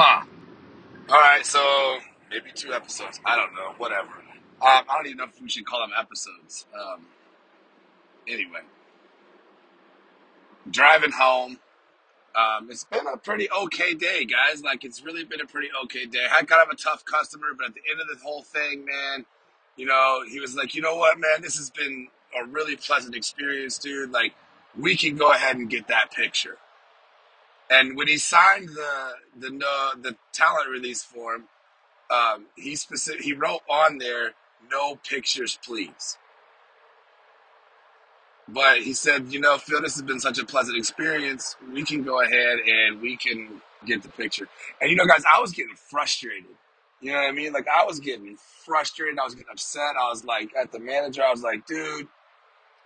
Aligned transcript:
Huh. 0.00 0.22
All 1.08 1.20
right, 1.20 1.44
so 1.44 1.98
maybe 2.30 2.52
two 2.54 2.72
episodes. 2.72 3.18
I 3.26 3.34
don't 3.34 3.52
know. 3.52 3.74
Whatever. 3.78 4.10
Um, 4.10 4.14
I 4.62 4.84
don't 4.94 5.06
even 5.06 5.16
know 5.16 5.24
if 5.24 5.42
we 5.42 5.48
should 5.48 5.66
call 5.66 5.80
them 5.80 5.90
episodes. 5.98 6.66
Um, 6.72 7.06
anyway, 8.28 8.60
driving 10.70 11.10
home. 11.10 11.58
Um, 12.36 12.70
it's 12.70 12.84
been 12.84 13.08
a 13.12 13.16
pretty 13.16 13.48
okay 13.50 13.94
day, 13.94 14.24
guys. 14.24 14.62
Like, 14.62 14.84
it's 14.84 15.02
really 15.02 15.24
been 15.24 15.40
a 15.40 15.46
pretty 15.46 15.70
okay 15.82 16.06
day. 16.06 16.26
I 16.30 16.36
had 16.36 16.46
kind 16.46 16.62
of 16.62 16.68
a 16.72 16.76
tough 16.76 17.04
customer, 17.04 17.48
but 17.58 17.66
at 17.66 17.74
the 17.74 17.80
end 17.90 18.00
of 18.00 18.06
the 18.06 18.24
whole 18.24 18.42
thing, 18.42 18.84
man, 18.84 19.26
you 19.76 19.86
know, 19.86 20.22
he 20.30 20.38
was 20.38 20.54
like, 20.54 20.76
you 20.76 20.80
know 20.80 20.94
what, 20.94 21.18
man, 21.18 21.42
this 21.42 21.56
has 21.56 21.70
been 21.70 22.06
a 22.40 22.46
really 22.46 22.76
pleasant 22.76 23.16
experience, 23.16 23.78
dude. 23.78 24.12
Like, 24.12 24.36
we 24.78 24.96
can 24.96 25.16
go 25.16 25.32
ahead 25.32 25.56
and 25.56 25.68
get 25.68 25.88
that 25.88 26.12
picture. 26.12 26.58
And 27.70 27.96
when 27.96 28.08
he 28.08 28.18
signed 28.18 28.70
the 28.70 29.12
the 29.38 29.50
no, 29.50 29.90
the 30.00 30.16
talent 30.32 30.70
release 30.70 31.02
form, 31.04 31.44
um, 32.10 32.46
he 32.56 32.76
specific 32.76 33.22
he 33.22 33.34
wrote 33.34 33.60
on 33.68 33.98
there, 33.98 34.32
"No 34.70 34.96
pictures, 34.96 35.58
please." 35.64 36.18
But 38.48 38.78
he 38.78 38.94
said, 38.94 39.32
you 39.32 39.40
know, 39.40 39.58
Phil, 39.58 39.82
this 39.82 39.94
has 39.94 40.02
been 40.02 40.20
such 40.20 40.38
a 40.38 40.46
pleasant 40.46 40.78
experience. 40.78 41.56
We 41.72 41.84
can 41.84 42.02
go 42.02 42.22
ahead 42.22 42.60
and 42.60 43.00
we 43.00 43.16
can 43.16 43.60
get 43.84 44.02
the 44.02 44.08
picture. 44.08 44.48
And 44.80 44.90
you 44.90 44.96
know, 44.96 45.04
guys, 45.06 45.24
I 45.30 45.40
was 45.40 45.52
getting 45.52 45.76
frustrated. 45.76 46.46
You 47.00 47.12
know 47.12 47.18
what 47.18 47.28
I 47.28 47.32
mean? 47.32 47.52
Like 47.52 47.66
I 47.68 47.84
was 47.84 48.00
getting 48.00 48.36
frustrated. 48.64 49.18
I 49.18 49.24
was 49.24 49.34
getting 49.34 49.50
upset. 49.52 49.94
I 50.00 50.08
was 50.08 50.24
like 50.24 50.50
at 50.56 50.72
the 50.72 50.78
manager. 50.80 51.22
I 51.22 51.30
was 51.30 51.42
like, 51.42 51.66
dude, 51.66 52.08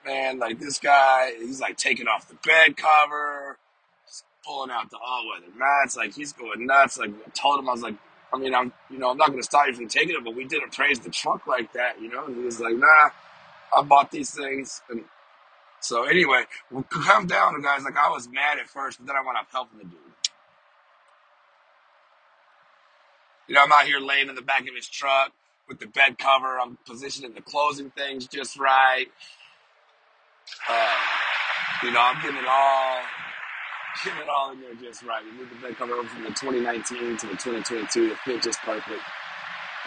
man, 0.05 0.39
like 0.39 0.59
this 0.59 0.79
guy, 0.79 1.33
he's 1.39 1.61
like 1.61 1.77
taking 1.77 2.09
off 2.09 2.29
the 2.29 2.37
bed 2.47 2.77
cover, 2.77 3.42
pulling 4.45 4.71
out 4.71 4.91
the 4.91 4.99
all 4.99 5.29
weather 5.29 5.53
mats. 5.57 5.97
Like 5.97 6.15
he's 6.15 6.33
going 6.33 6.67
nuts. 6.67 6.99
Like 6.99 7.11
I 7.11 7.31
told 7.31 7.61
him, 7.61 7.69
I 7.69 7.73
was 7.73 7.83
like, 7.83 7.95
I 8.33 8.39
mean, 8.39 8.55
I'm, 8.55 8.73
you 8.91 8.99
know, 8.99 9.11
I'm 9.11 9.19
not 9.19 9.29
going 9.29 9.41
to 9.41 9.45
stop 9.45 9.67
you 9.67 9.75
from 9.75 9.89
taking 9.89 10.17
it, 10.17 10.25
but 10.25 10.35
we 10.35 10.45
didn't 10.45 10.73
praise 10.73 10.99
the 11.01 11.11
truck 11.11 11.47
like 11.47 11.73
that, 11.75 12.01
you 12.01 12.09
know? 12.09 12.25
And 12.25 12.37
he 12.37 12.43
was 12.43 12.61
like, 12.61 12.75
nah, 12.75 13.11
I 13.77 13.83
bought 13.83 14.11
these 14.11 14.31
things. 14.35 14.81
And 14.89 15.05
so 15.81 16.05
anyway, 16.05 16.45
we 16.71 16.83
come 16.85 17.27
down 17.27 17.61
guys. 17.61 17.85
Like 17.85 17.97
I 17.97 18.09
was 18.09 18.29
mad 18.29 18.59
at 18.59 18.69
first, 18.69 18.99
but 18.99 19.07
then 19.07 19.17
I 19.17 19.25
went 19.25 19.39
up 19.39 19.49
helping 19.51 19.79
the 19.79 19.85
dude. 19.85 19.99
You 23.49 23.57
know, 23.57 23.65
I'm 23.65 23.73
out 23.73 23.85
here 23.85 24.01
laying 24.01 24.29
in 24.29 24.35
the 24.35 24.43
back 24.43 24.63
of 24.63 24.75
his 24.75 24.89
truck 24.89 25.33
with 25.69 25.79
the 25.79 25.87
bed 25.87 26.19
cover. 26.19 26.59
I'm 26.59 26.79
positioning 26.87 27.35
the 27.35 27.43
closing 27.43 27.91
things 27.91 28.27
just 28.27 28.59
right. 28.59 29.07
Uh, 30.69 30.97
you 31.83 31.91
know, 31.91 32.01
I'm 32.01 32.23
getting 32.23 32.39
it 32.39 32.47
all, 32.49 33.01
getting 34.05 34.21
it 34.23 34.29
all 34.29 34.53
in 34.53 34.61
there 34.61 34.75
just 34.75 35.03
right. 35.03 35.23
We 35.25 35.39
moved 35.39 35.53
the 35.53 35.67
bed 35.67 35.77
cover 35.77 35.95
over 35.95 36.09
from 36.09 36.25
the 36.25 36.31
2019 36.31 37.17
to 37.19 37.27
the 37.27 37.33
2022. 37.33 38.13
It 38.13 38.19
fit 38.25 38.43
just 38.43 38.61
perfect. 38.61 39.03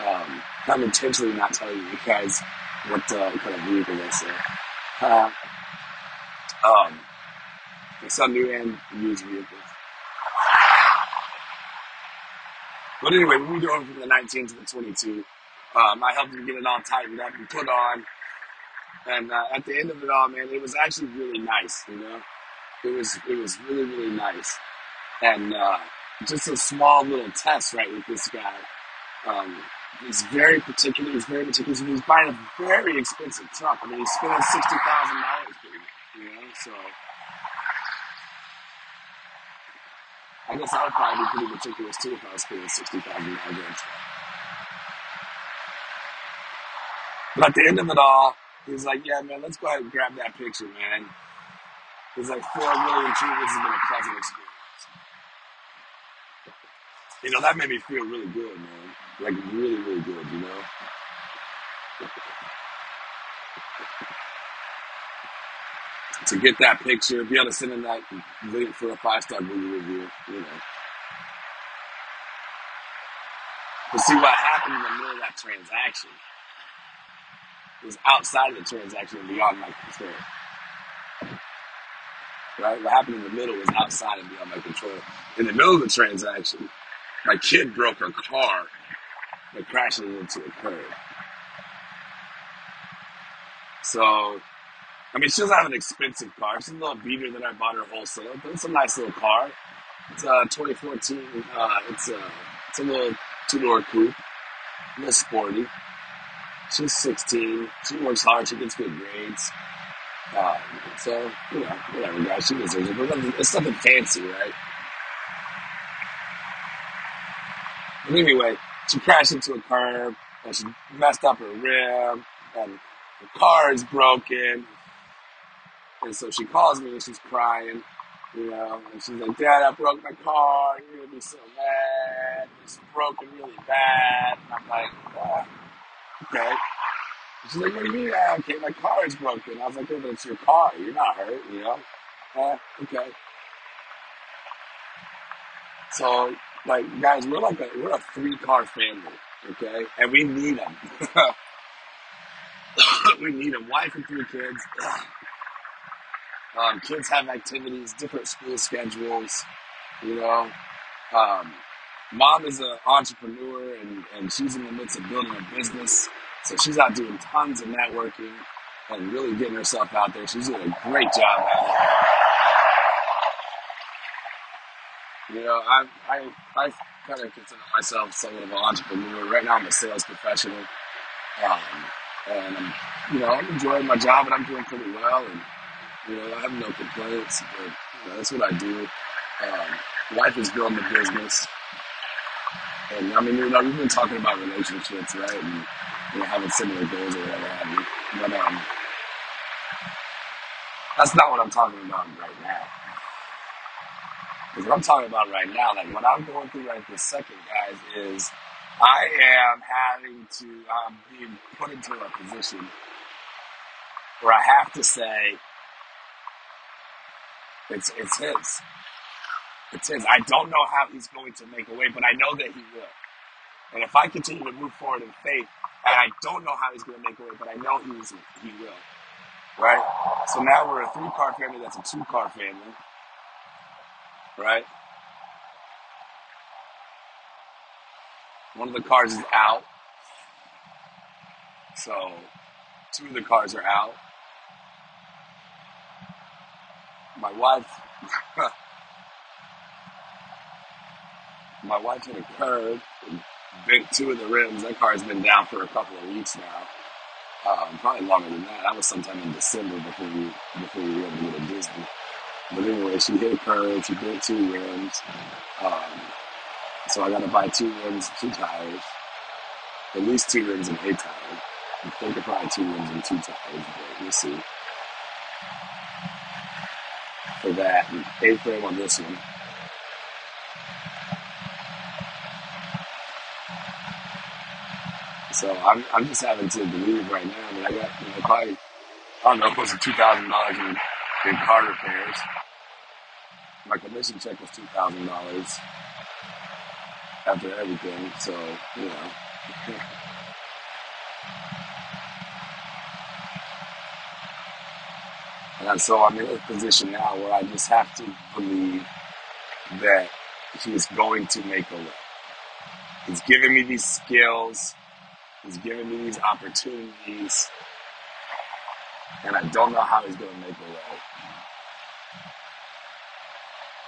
Um, 0.06 0.42
I'm 0.68 0.84
intentionally 0.84 1.34
not 1.34 1.54
telling 1.54 1.78
you 1.78 1.98
guys 2.06 2.42
what, 2.90 3.10
uh, 3.12 3.30
what 3.32 3.40
kind 3.40 3.56
of 3.56 3.62
vehicle 3.62 3.96
this 3.96 4.22
is. 4.22 4.30
Uh, 5.02 5.32
um, 6.66 7.00
some 8.08 8.34
new 8.34 8.52
and 8.54 8.78
used 9.02 9.26
vehicles. 9.26 9.48
But 13.02 13.14
anyway, 13.14 13.38
we 13.38 13.48
moved 13.48 13.66
over 13.66 13.86
from 13.86 14.00
the 14.00 14.08
19 14.08 14.48
to 14.48 14.56
the 14.56 14.66
22. 14.66 15.24
Um, 15.76 16.04
I 16.04 16.14
helped 16.14 16.34
him 16.34 16.46
get 16.46 16.56
it 16.56 16.66
all 16.66 16.80
tightened 16.80 17.20
up 17.20 17.34
and 17.38 17.50
put 17.50 17.68
on. 17.68 18.04
And 19.08 19.32
uh, 19.32 19.44
at 19.54 19.66
the 19.66 19.78
end 19.78 19.92
of 19.92 20.02
it 20.02 20.10
all, 20.10 20.30
man, 20.30 20.48
it 20.52 20.62
was 20.62 20.74
actually 20.76 21.08
really 21.08 21.40
nice. 21.40 21.84
You 21.88 22.00
know, 22.00 22.22
it 22.86 22.96
was 22.96 23.18
it 23.30 23.36
was 23.36 23.58
really 23.68 23.84
really 23.84 24.16
nice, 24.16 24.58
and 25.22 25.54
uh, 25.54 25.78
just 26.28 26.48
a 26.48 26.56
small 26.56 27.04
little 27.04 27.32
test 27.32 27.74
right 27.74 27.92
with 27.92 28.06
this 28.08 28.28
guy. 28.30 28.56
Um, 29.28 29.58
he's 30.06 30.22
very 30.24 30.60
particular. 30.62 31.12
He's 31.12 31.26
very 31.26 31.46
meticulous. 31.46 31.80
He's 31.80 32.02
buying 32.02 32.30
a 32.30 32.40
very 32.60 33.00
expensive 33.00 33.50
truck. 33.58 33.80
I 33.82 33.88
mean, 33.88 34.00
he's 34.00 34.12
spending 34.12 34.42
sixty 34.52 34.76
thousand 34.86 35.22
dollars. 35.22 35.56
You 36.18 36.24
know, 36.24 36.48
so 36.64 36.72
I 40.48 40.58
guess 40.58 40.74
I 40.74 40.84
would 40.84 40.94
probably 40.94 41.26
be 41.26 41.30
pretty 41.32 41.54
meticulous 41.54 41.98
too 42.02 42.14
if 42.14 42.26
I 42.26 42.34
was 42.34 42.42
spending 42.44 42.70
sixty 42.70 43.00
thousand 43.00 43.26
dollars 43.26 43.40
on 43.50 43.56
a. 43.56 43.76
But 47.36 47.50
at 47.50 47.56
the 47.56 47.66
end 47.68 47.80
of 47.80 47.90
it 47.90 47.98
all, 47.98 48.36
he's 48.66 48.86
like, 48.86 49.02
"Yeah, 49.06 49.22
man, 49.22 49.42
let's 49.42 49.58
go 49.58 49.68
ahead 49.68 49.82
and 49.82 49.92
grab 49.92 50.16
that 50.16 50.38
picture, 50.38 50.66
man." 50.66 51.10
He's 52.16 52.30
like, 52.30 52.44
"For 52.54 52.60
really 52.62 53.08
this 53.10 53.20
has 53.20 53.64
been 53.64 53.74
a 53.74 53.82
pleasant 53.88 54.18
experience." 54.18 54.52
You 57.24 57.32
know, 57.32 57.42
that 57.42 57.58
made 57.58 57.70
me 57.70 57.80
feel 57.80 58.06
really 58.06 58.28
good, 58.28 58.58
man. 58.60 58.96
Like 59.20 59.36
really, 59.54 59.76
really 59.84 60.02
good. 60.02 60.26
You 60.32 60.40
know. 60.40 60.64
to 66.28 66.40
get 66.40 66.58
that 66.60 66.80
picture, 66.82 67.24
be 67.24 67.36
able 67.36 67.46
to 67.46 67.54
send 67.54 67.72
in 67.72 67.84
that 67.84 68.02
link 68.52 68.74
for 68.76 68.92
a 68.92 68.98
five 68.98 69.24
star 69.24 69.42
movie 69.42 69.78
review, 69.78 70.08
you 70.28 70.42
know. 70.42 70.58
But 73.92 74.02
see 74.02 74.16
what 74.16 74.34
happened 74.34 74.76
in 74.76 74.82
the 74.82 74.90
middle 74.98 75.12
of 75.14 75.20
that 75.20 75.38
transaction 75.38 76.10
was 77.86 77.98
outside 78.06 78.52
of 78.52 78.58
the 78.58 78.64
transaction 78.64 79.20
and 79.20 79.30
beyond 79.30 79.60
my 79.60 79.70
control. 79.84 80.14
Right? 82.60 82.82
What 82.82 82.94
happened 82.94 83.18
in 83.18 83.24
the 83.24 83.30
middle 83.30 83.56
was 83.56 83.68
outside 83.76 84.20
and 84.20 84.30
beyond 84.30 84.50
my 84.52 84.62
control. 84.62 84.94
In 85.38 85.46
the 85.46 85.54
middle 85.54 85.76
of 85.76 85.82
the 85.82 85.88
transaction, 85.88 86.70
my 87.26 87.36
kid 87.38 87.76
broke 87.76 87.98
her 87.98 88.12
car 88.12 88.66
by 89.54 89.62
crashing 89.62 90.16
into 90.18 90.40
a 90.40 90.52
curb. 90.62 90.86
So 93.84 94.42
I 95.16 95.18
mean, 95.18 95.30
she 95.30 95.42
doesn't 95.44 95.56
have 95.56 95.68
an 95.68 95.74
expensive 95.74 96.36
car. 96.38 96.58
It's 96.58 96.68
a 96.68 96.74
little 96.74 96.96
beater 96.96 97.32
that 97.32 97.44
I 97.46 97.54
bought 97.54 97.76
her 97.76 97.86
wholesale, 97.86 98.34
but 98.44 98.52
it's 98.52 98.66
a 98.66 98.70
nice 98.70 98.98
little 98.98 99.14
car. 99.14 99.50
It's 100.12 100.24
a 100.24 100.44
2014. 100.50 101.46
Uh, 101.56 101.70
it's 101.90 102.10
a 102.10 102.20
it's 102.70 102.80
a 102.80 102.84
little 102.84 103.16
two 103.50 103.60
door 103.60 103.82
coupe, 103.82 104.14
a 104.98 105.00
little 105.00 105.14
sporty. 105.14 105.66
She's 106.76 106.94
16. 106.98 107.70
She 107.88 107.98
works 108.04 108.24
hard. 108.24 108.48
She 108.50 108.58
gets 108.58 108.76
good 108.76 108.92
grades. 108.98 109.52
Um, 110.38 110.56
so 110.98 111.32
you 111.52 111.60
know, 111.60 111.76
whatever, 111.94 112.24
guys. 112.24 112.46
She 112.48 112.56
deserves 112.56 112.90
it. 112.90 112.98
But 112.98 113.10
nothing, 113.16 113.34
it's 113.38 113.54
nothing 113.54 113.74
fancy, 113.74 114.22
right? 114.22 114.54
But 118.08 118.18
anyway, 118.18 118.56
she 118.90 119.00
crashed 119.00 119.32
into 119.32 119.54
a 119.54 119.62
curb 119.62 120.16
and 120.46 120.56
she 120.56 120.66
messed 120.98 121.24
up 121.24 121.40
her 121.40 121.50
rim 121.50 122.26
and 122.58 122.80
the 123.22 123.40
car 123.40 123.72
is 123.72 123.84
broken. 123.84 124.66
And 126.04 126.16
so 126.16 126.30
she 126.30 126.46
calls 126.46 126.82
me 126.82 126.92
and 126.92 127.02
she's 127.02 127.18
crying, 127.20 127.82
you 128.36 128.52
know, 128.52 128.82
and 128.94 129.02
she's 129.02 129.16
like, 129.16 129.38
Dad, 129.38 129.64
I 129.64 129.72
broke 129.72 130.04
my 130.04 130.12
car. 130.24 130.78
You're 130.80 130.98
going 130.98 131.10
to 131.10 131.16
be 131.16 131.22
so 131.22 131.38
mad. 131.56 132.48
It's 132.64 132.80
broken 132.94 133.28
really 133.38 133.56
bad. 133.68 134.38
And 134.46 134.54
I'm 134.54 134.70
like, 134.70 134.92
ah, 135.18 135.48
okay. 136.24 136.54
She's 137.52 137.62
like, 137.62 137.76
what 137.76 137.84
do 137.84 137.92
you 137.92 137.94
mean? 137.94 138.14
Okay, 138.40 138.56
my 138.62 138.72
car 138.72 139.06
is 139.06 139.16
broken. 139.16 139.62
I 139.62 139.68
was 139.68 139.76
like, 139.76 139.90
yeah, 139.90 140.00
but 140.02 140.12
it's 140.12 140.26
your 140.26 140.38
car. 140.38 140.72
You're 140.80 140.94
not 140.94 141.16
hurt, 141.16 141.42
you 141.52 141.62
know? 141.62 141.78
Ah, 142.36 142.60
okay. 142.84 143.08
So, 145.92 146.34
like, 146.66 146.86
guys, 147.02 147.28
we're 147.28 147.40
like 147.40 147.60
a, 147.60 147.70
we're 147.78 147.92
a 147.92 148.04
three 148.14 148.38
car 148.38 148.66
family, 148.66 149.14
okay? 149.52 149.86
And 150.00 150.12
we 150.12 150.24
need 150.24 150.58
them. 150.58 150.76
we 153.22 153.32
need 153.32 153.54
them. 153.54 153.68
Wife 153.70 153.94
and 153.96 154.06
three 154.08 154.26
kids. 154.32 154.58
Um, 156.58 156.80
kids 156.80 157.10
have 157.10 157.28
activities, 157.28 157.92
different 157.92 158.30
school 158.30 158.58
schedules, 158.58 159.44
you 160.02 160.16
know. 160.16 160.50
Um, 161.14 161.54
mom 162.14 162.46
is 162.46 162.62
an 162.62 162.78
entrepreneur 162.86 163.76
and, 163.76 164.06
and 164.18 164.32
she's 164.32 164.56
in 164.56 164.64
the 164.64 164.72
midst 164.72 164.98
of 164.98 165.10
building 165.10 165.36
a 165.36 165.56
business. 165.56 166.08
So 166.46 166.56
she's 166.58 166.78
out 166.78 166.96
doing 166.96 167.18
tons 167.18 167.62
of 167.62 167.68
networking 167.68 168.34
and 168.90 169.12
really 169.12 169.36
getting 169.36 169.56
herself 169.56 169.94
out 169.94 170.14
there. 170.14 170.28
She's 170.28 170.48
doing 170.48 170.62
a 170.62 170.90
great 170.90 171.12
job 171.14 171.40
at 171.40 172.10
it. 175.30 175.36
You 175.36 175.44
know, 175.44 175.60
I, 175.68 175.86
I, 176.08 176.30
I 176.56 176.70
kind 177.08 177.22
of 177.22 177.34
consider 177.34 177.60
myself 177.76 178.14
somewhat 178.14 178.44
of 178.44 178.52
an 178.52 178.58
entrepreneur. 178.58 179.32
Right 179.32 179.44
now, 179.44 179.56
I'm 179.56 179.66
a 179.66 179.72
sales 179.72 180.04
professional. 180.04 180.60
Um, 181.44 181.60
and 182.32 182.58
I'm, 182.58 182.74
you 183.12 183.20
know, 183.20 183.28
I'm 183.28 183.48
enjoying 183.50 183.88
my 183.88 183.96
job 183.96 184.28
and 184.28 184.36
I'm 184.36 184.46
doing 184.46 184.64
pretty 184.66 184.92
well. 184.92 185.26
And 185.26 185.42
you 186.08 186.16
know, 186.18 186.36
I 186.36 186.42
have 186.42 186.52
no 186.54 186.72
complaints, 186.72 187.42
but 187.58 187.66
you 187.66 188.10
know, 188.10 188.18
that's 188.18 188.32
what 188.32 188.54
I 188.54 188.58
do. 188.58 188.82
Um, 188.82 190.18
life 190.18 190.38
is 190.38 190.52
building 190.52 190.78
a 190.78 190.94
business. 190.94 191.48
And 192.96 193.14
I 193.14 193.22
mean, 193.22 193.36
you 193.36 193.50
know, 193.50 193.64
we've 193.64 193.78
been 193.78 193.88
talking 193.88 194.18
about 194.18 194.40
relationships, 194.40 195.16
right? 195.16 195.44
And 195.44 195.66
you 196.16 196.22
know, 196.22 196.26
having 196.26 196.50
similar 196.50 196.86
goals 196.88 197.16
or 197.16 197.20
whatever 197.20 197.48
have 197.48 197.70
you. 197.70 197.86
But 198.22 198.32
um, 198.40 198.62
that's 200.98 201.14
not 201.16 201.30
what 201.30 201.42
I'm 201.42 201.50
talking 201.50 201.80
about 201.86 202.08
right 202.20 202.42
now. 202.42 202.64
Because 204.50 204.70
what 204.70 204.76
I'm 204.78 204.82
talking 204.82 205.08
about 205.08 205.30
right 205.30 205.50
now, 205.54 205.76
like 205.76 205.94
what 205.94 206.06
I'm 206.06 206.24
going 206.24 206.48
through 206.50 206.68
right 206.70 206.82
this 206.90 207.04
second, 207.04 207.36
guys, 207.52 207.78
is 207.98 208.32
I 208.82 209.10
am 209.52 209.60
having 209.60 210.28
to, 210.40 210.46
I'm 210.88 210.96
being 211.12 211.38
put 211.60 211.72
into 211.72 211.92
a 211.94 212.10
position 212.24 212.66
where 214.22 214.34
I 214.34 214.42
have 214.42 214.72
to 214.74 214.84
say 214.84 215.36
it's 217.70 217.92
it's 217.98 218.18
his, 218.18 218.62
it's 219.74 219.90
his. 219.90 220.06
I 220.10 220.20
don't 220.20 220.50
know 220.50 220.66
how 220.72 220.88
he's 220.92 221.08
going 221.08 221.34
to 221.34 221.46
make 221.48 221.68
a 221.68 221.74
way, 221.74 221.88
but 221.94 222.04
I 222.06 222.14
know 222.14 222.36
that 222.38 222.48
he 222.48 222.62
will. 222.74 222.88
And 223.74 223.84
if 223.84 223.94
I 223.94 224.08
continue 224.08 224.46
to 224.46 224.52
move 224.54 224.72
forward 224.74 225.02
in 225.02 225.12
faith, 225.22 225.48
and 225.86 225.96
I 225.96 226.08
don't 226.24 226.44
know 226.44 226.56
how 226.56 226.72
he's 226.74 226.84
going 226.84 227.02
to 227.02 227.10
make 227.10 227.18
a 227.20 227.24
way, 227.24 227.30
but 227.40 227.48
I 227.50 227.54
know 227.56 227.80
he's 227.80 228.12
he 228.44 228.50
will. 228.64 228.74
Right. 229.60 229.84
So 230.34 230.42
now 230.44 230.68
we're 230.70 230.84
a 230.84 230.90
three 230.92 231.10
car 231.16 231.34
family. 231.40 231.60
That's 231.62 231.78
a 231.78 231.98
two 231.98 232.04
car 232.06 232.30
family. 232.30 232.74
Right. 234.38 234.66
One 238.56 238.70
of 238.70 238.74
the 238.76 238.82
cars 238.82 239.14
is 239.14 239.24
out, 239.34 239.64
so 241.78 242.12
two 242.94 243.08
of 243.08 243.14
the 243.14 243.22
cars 243.22 243.56
are 243.56 243.64
out. 243.64 243.94
My 247.20 247.34
wife, 247.34 247.68
my 251.64 251.78
wife 251.80 252.06
hit 252.06 252.18
a 252.18 252.24
curb 252.38 252.80
and 253.10 253.22
bent 253.68 253.92
two 253.92 254.12
of 254.12 254.20
the 254.20 254.28
rims. 254.28 254.64
That 254.64 254.80
car 254.80 254.92
has 254.92 255.04
been 255.04 255.22
down 255.22 255.46
for 255.48 255.64
a 255.64 255.68
couple 255.68 255.98
of 255.98 256.10
weeks 256.10 256.38
now, 256.38 257.52
um, 257.52 257.78
probably 257.80 258.08
longer 258.08 258.30
than 258.30 258.44
that. 258.44 258.64
That 258.64 258.76
was 258.76 258.88
sometime 258.88 259.22
in 259.22 259.32
December 259.34 259.78
before 259.80 260.08
we 260.08 260.32
before 260.60 260.84
we 260.84 261.02
were 261.02 261.08
able 261.08 261.18
to 261.18 261.24
go 261.24 261.32
to 261.40 261.46
Disney. 261.48 261.86
But 262.52 262.64
anyway, 262.66 263.00
she 263.00 263.18
hit 263.18 263.34
a 263.34 263.38
curb. 263.38 263.84
She 263.84 263.96
bent 263.96 264.24
two 264.24 264.52
rims. 264.54 265.02
Um, 265.62 266.02
so 266.90 267.04
I 267.04 267.10
got 267.10 267.22
to 267.22 267.28
buy 267.28 267.48
two 267.48 267.74
rims, 267.84 268.10
two 268.20 268.30
tires, 268.32 268.82
at 269.96 270.02
least 270.04 270.30
two 270.30 270.48
rims 270.48 270.68
and 270.68 270.78
a 270.78 270.94
tire. 270.94 271.42
I 271.84 271.90
think 272.00 272.16
probably 272.18 272.50
two 272.50 272.64
rims 272.64 272.90
and 272.90 273.04
two 273.04 273.18
tires, 273.18 273.36
but 273.54 274.02
we'll 274.02 274.12
see 274.12 274.38
for 277.42 277.54
that. 277.54 277.88
A 278.22 278.38
frame 278.38 278.66
on 278.66 278.76
this 278.76 279.00
one. 279.00 279.18
So 285.36 285.52
I'm, 285.52 285.84
I'm 285.94 286.06
just 286.08 286.24
having 286.24 286.48
to 286.50 286.60
believe 286.60 287.12
right 287.12 287.26
now. 287.26 287.68
I 287.68 287.72
got 287.72 287.90
you 288.02 288.08
know 288.08 288.22
probably 288.22 288.58
I 289.26 289.30
don't 289.32 289.40
know 289.40 289.52
close 289.52 289.72
to 289.72 289.78
two 289.80 289.94
thousand 289.94 290.30
dollars 290.30 290.58
in 290.58 290.78
in 291.30 291.36
car 291.46 291.68
repairs. 291.68 292.16
My 293.68 293.78
commission 293.78 294.20
check 294.20 294.40
was 294.40 294.50
two 294.52 294.66
thousand 294.74 295.06
dollars 295.08 295.48
after 297.26 297.54
everything. 297.60 298.12
So 298.20 298.32
you 298.78 298.86
know, 298.86 299.12
and 305.72 305.82
so 305.82 306.04
I'm 306.04 306.18
in 306.20 306.28
a 306.28 306.40
position 306.48 306.92
now 306.92 307.16
where 307.18 307.34
I 307.34 307.44
just 307.44 307.70
have 307.70 307.94
to 307.98 308.06
believe 308.36 308.86
that 309.82 310.10
he's 310.64 310.88
going 310.88 311.28
to 311.28 311.44
make 311.46 311.70
a 311.72 311.76
way. 311.76 311.88
He's 313.08 313.22
giving 313.22 313.54
me 313.54 313.64
these 313.64 313.86
skills. 313.86 314.76
He's 315.46 315.58
giving 315.58 315.90
me 315.90 315.98
these 316.06 316.20
opportunities, 316.20 317.50
and 319.26 319.36
I 319.36 319.44
don't 319.50 319.74
know 319.74 319.82
how 319.82 320.04
he's 320.04 320.16
going 320.16 320.32
to 320.34 320.38
make 320.40 320.52
a 320.52 320.72
way, 320.72 321.00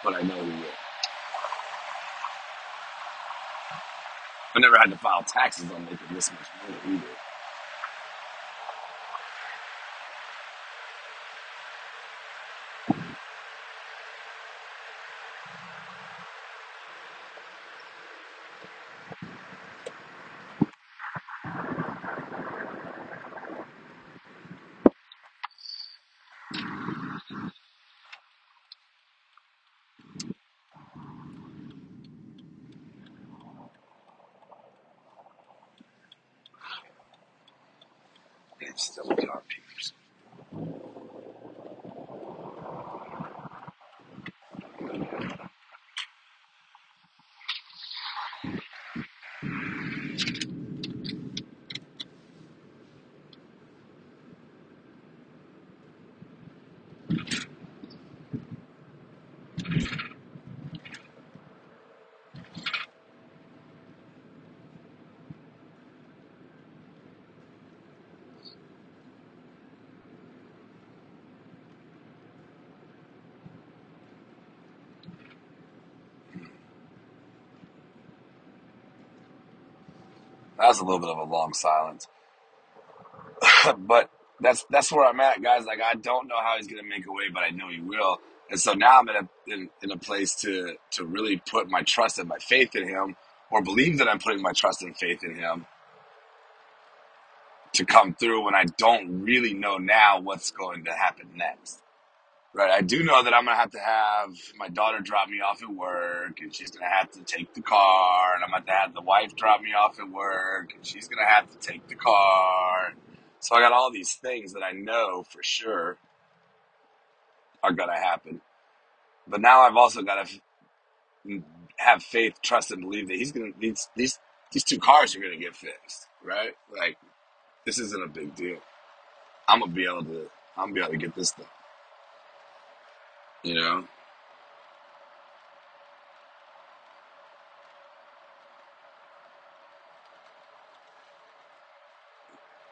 but 0.04 0.16
I 0.16 0.22
know 0.22 0.36
he 0.44 0.52
will. 0.52 0.78
I 4.56 4.60
never 4.60 4.78
had 4.78 4.92
to 4.92 4.98
file 4.98 5.24
taxes 5.24 5.72
on 5.72 5.86
making 5.86 6.08
this 6.14 6.32
much 6.32 6.48
money 6.64 6.98
either. 6.98 7.27
Still 38.78 39.08
jar 39.08 39.42
peepers. 39.48 39.94
That 80.68 80.72
was 80.72 80.80
a 80.82 80.84
little 80.84 81.00
bit 81.00 81.10
of 81.12 81.18
a 81.18 81.24
long 81.24 81.54
silence, 81.54 82.10
but 83.78 84.10
that's 84.42 84.66
that's 84.70 84.92
where 84.92 85.06
I'm 85.06 85.22
at, 85.22 85.42
guys. 85.42 85.66
Like 85.66 85.80
I 85.82 85.96
don't 85.96 86.28
know 86.28 86.36
how 86.42 86.58
he's 86.58 86.68
gonna 86.68 86.84
make 86.84 87.08
a 87.08 87.14
way, 87.14 87.30
but 87.34 87.44
I 87.44 87.52
know 87.52 87.70
he 87.70 87.80
will. 87.80 88.18
And 88.52 88.60
so 88.60 88.74
now 88.74 89.00
I'm 89.00 89.08
in 89.08 89.16
a 89.16 89.30
in, 89.48 89.70
in 89.82 89.92
a 89.92 89.98
place 89.98 90.36
to 90.42 90.76
to 90.92 91.06
really 91.06 91.42
put 91.50 91.70
my 91.70 91.84
trust 91.84 92.20
and 92.20 92.28
my 92.28 92.40
faith 92.40 92.76
in 92.76 92.86
him, 92.86 93.16
or 93.50 93.62
believe 93.62 94.00
that 94.00 94.10
I'm 94.10 94.20
putting 94.20 94.42
my 94.42 94.52
trust 94.52 94.82
and 94.82 94.94
faith 94.98 95.24
in 95.24 95.36
him 95.38 95.68
to 97.76 97.86
come 97.86 98.14
through 98.14 98.44
when 98.44 98.56
I 98.56 98.66
don't 98.78 99.22
really 99.24 99.54
know 99.54 99.78
now 99.78 100.20
what's 100.20 100.52
going 100.52 100.84
to 100.86 100.94
happen 100.94 101.30
next. 101.36 101.82
Right. 102.58 102.72
I 102.72 102.82
do 102.82 103.04
know 103.04 103.24
that 103.24 103.36
I'm 103.36 103.46
gonna 103.46 103.58
have 103.58 103.72
to 103.72 103.80
have 103.80 104.32
my 104.58 104.70
daughter 104.70 105.00
drop 105.00 105.30
me 105.30 105.42
off 105.42 105.62
at 105.62 105.70
work, 105.70 106.42
and 106.42 106.56
she's 106.56 106.72
gonna 106.72 106.90
have 106.90 107.12
to 107.12 107.24
take 107.24 107.54
the 107.54 107.62
car, 107.62 108.34
and 108.36 108.44
I'm 108.44 108.50
gonna 108.50 108.58
have 108.58 108.66
to 108.66 108.74
have 108.74 108.96
the 108.96 109.02
wife 109.02 109.36
drop 109.36 109.62
me 109.62 109.74
off 109.74 110.00
at 110.00 110.10
work, 110.10 110.74
and 110.76 110.86
she's 110.86 111.08
gonna 111.08 111.28
have 111.30 111.52
to 111.52 111.60
take 111.60 111.88
the 111.88 111.96
car. 111.96 112.96
So 113.42 113.56
I 113.56 113.62
got 113.62 113.74
all 113.74 113.92
these 113.92 114.16
things 114.16 114.54
that 114.54 114.64
I 114.64 114.74
know 114.74 115.24
for 115.30 115.44
sure 115.44 116.00
are 117.64 117.74
gonna 117.74 118.00
happen. 118.00 118.42
But 119.28 119.42
now 119.42 119.62
I've 119.62 119.78
also 119.78 120.02
got 120.02 120.28
to 120.28 121.44
have 121.78 122.04
faith, 122.04 122.42
trust, 122.42 122.72
and 122.72 122.82
believe 122.82 123.08
that 123.10 123.18
he's 123.18 123.32
gonna 123.34 123.52
these 123.60 123.88
these 123.96 124.20
these 124.52 124.64
two 124.64 124.80
cars 124.80 125.16
are 125.16 125.20
gonna 125.20 125.38
get 125.38 125.56
fixed. 125.56 126.08
Right. 126.24 126.56
Like 126.76 126.98
this 127.68 127.80
isn't 127.80 128.04
a 128.04 128.08
big 128.10 128.36
deal. 128.36 128.60
I'm 129.48 129.60
gonna 129.60 129.72
be 129.74 129.86
able 129.86 130.06
to. 130.06 130.30
I'm 130.58 130.74
gonna 130.74 130.74
be 130.74 130.82
able 130.82 130.92
to 130.94 130.98
get 130.98 131.16
this 131.16 131.32
done. 131.34 131.46
You 133.48 133.56
know. 133.56 133.86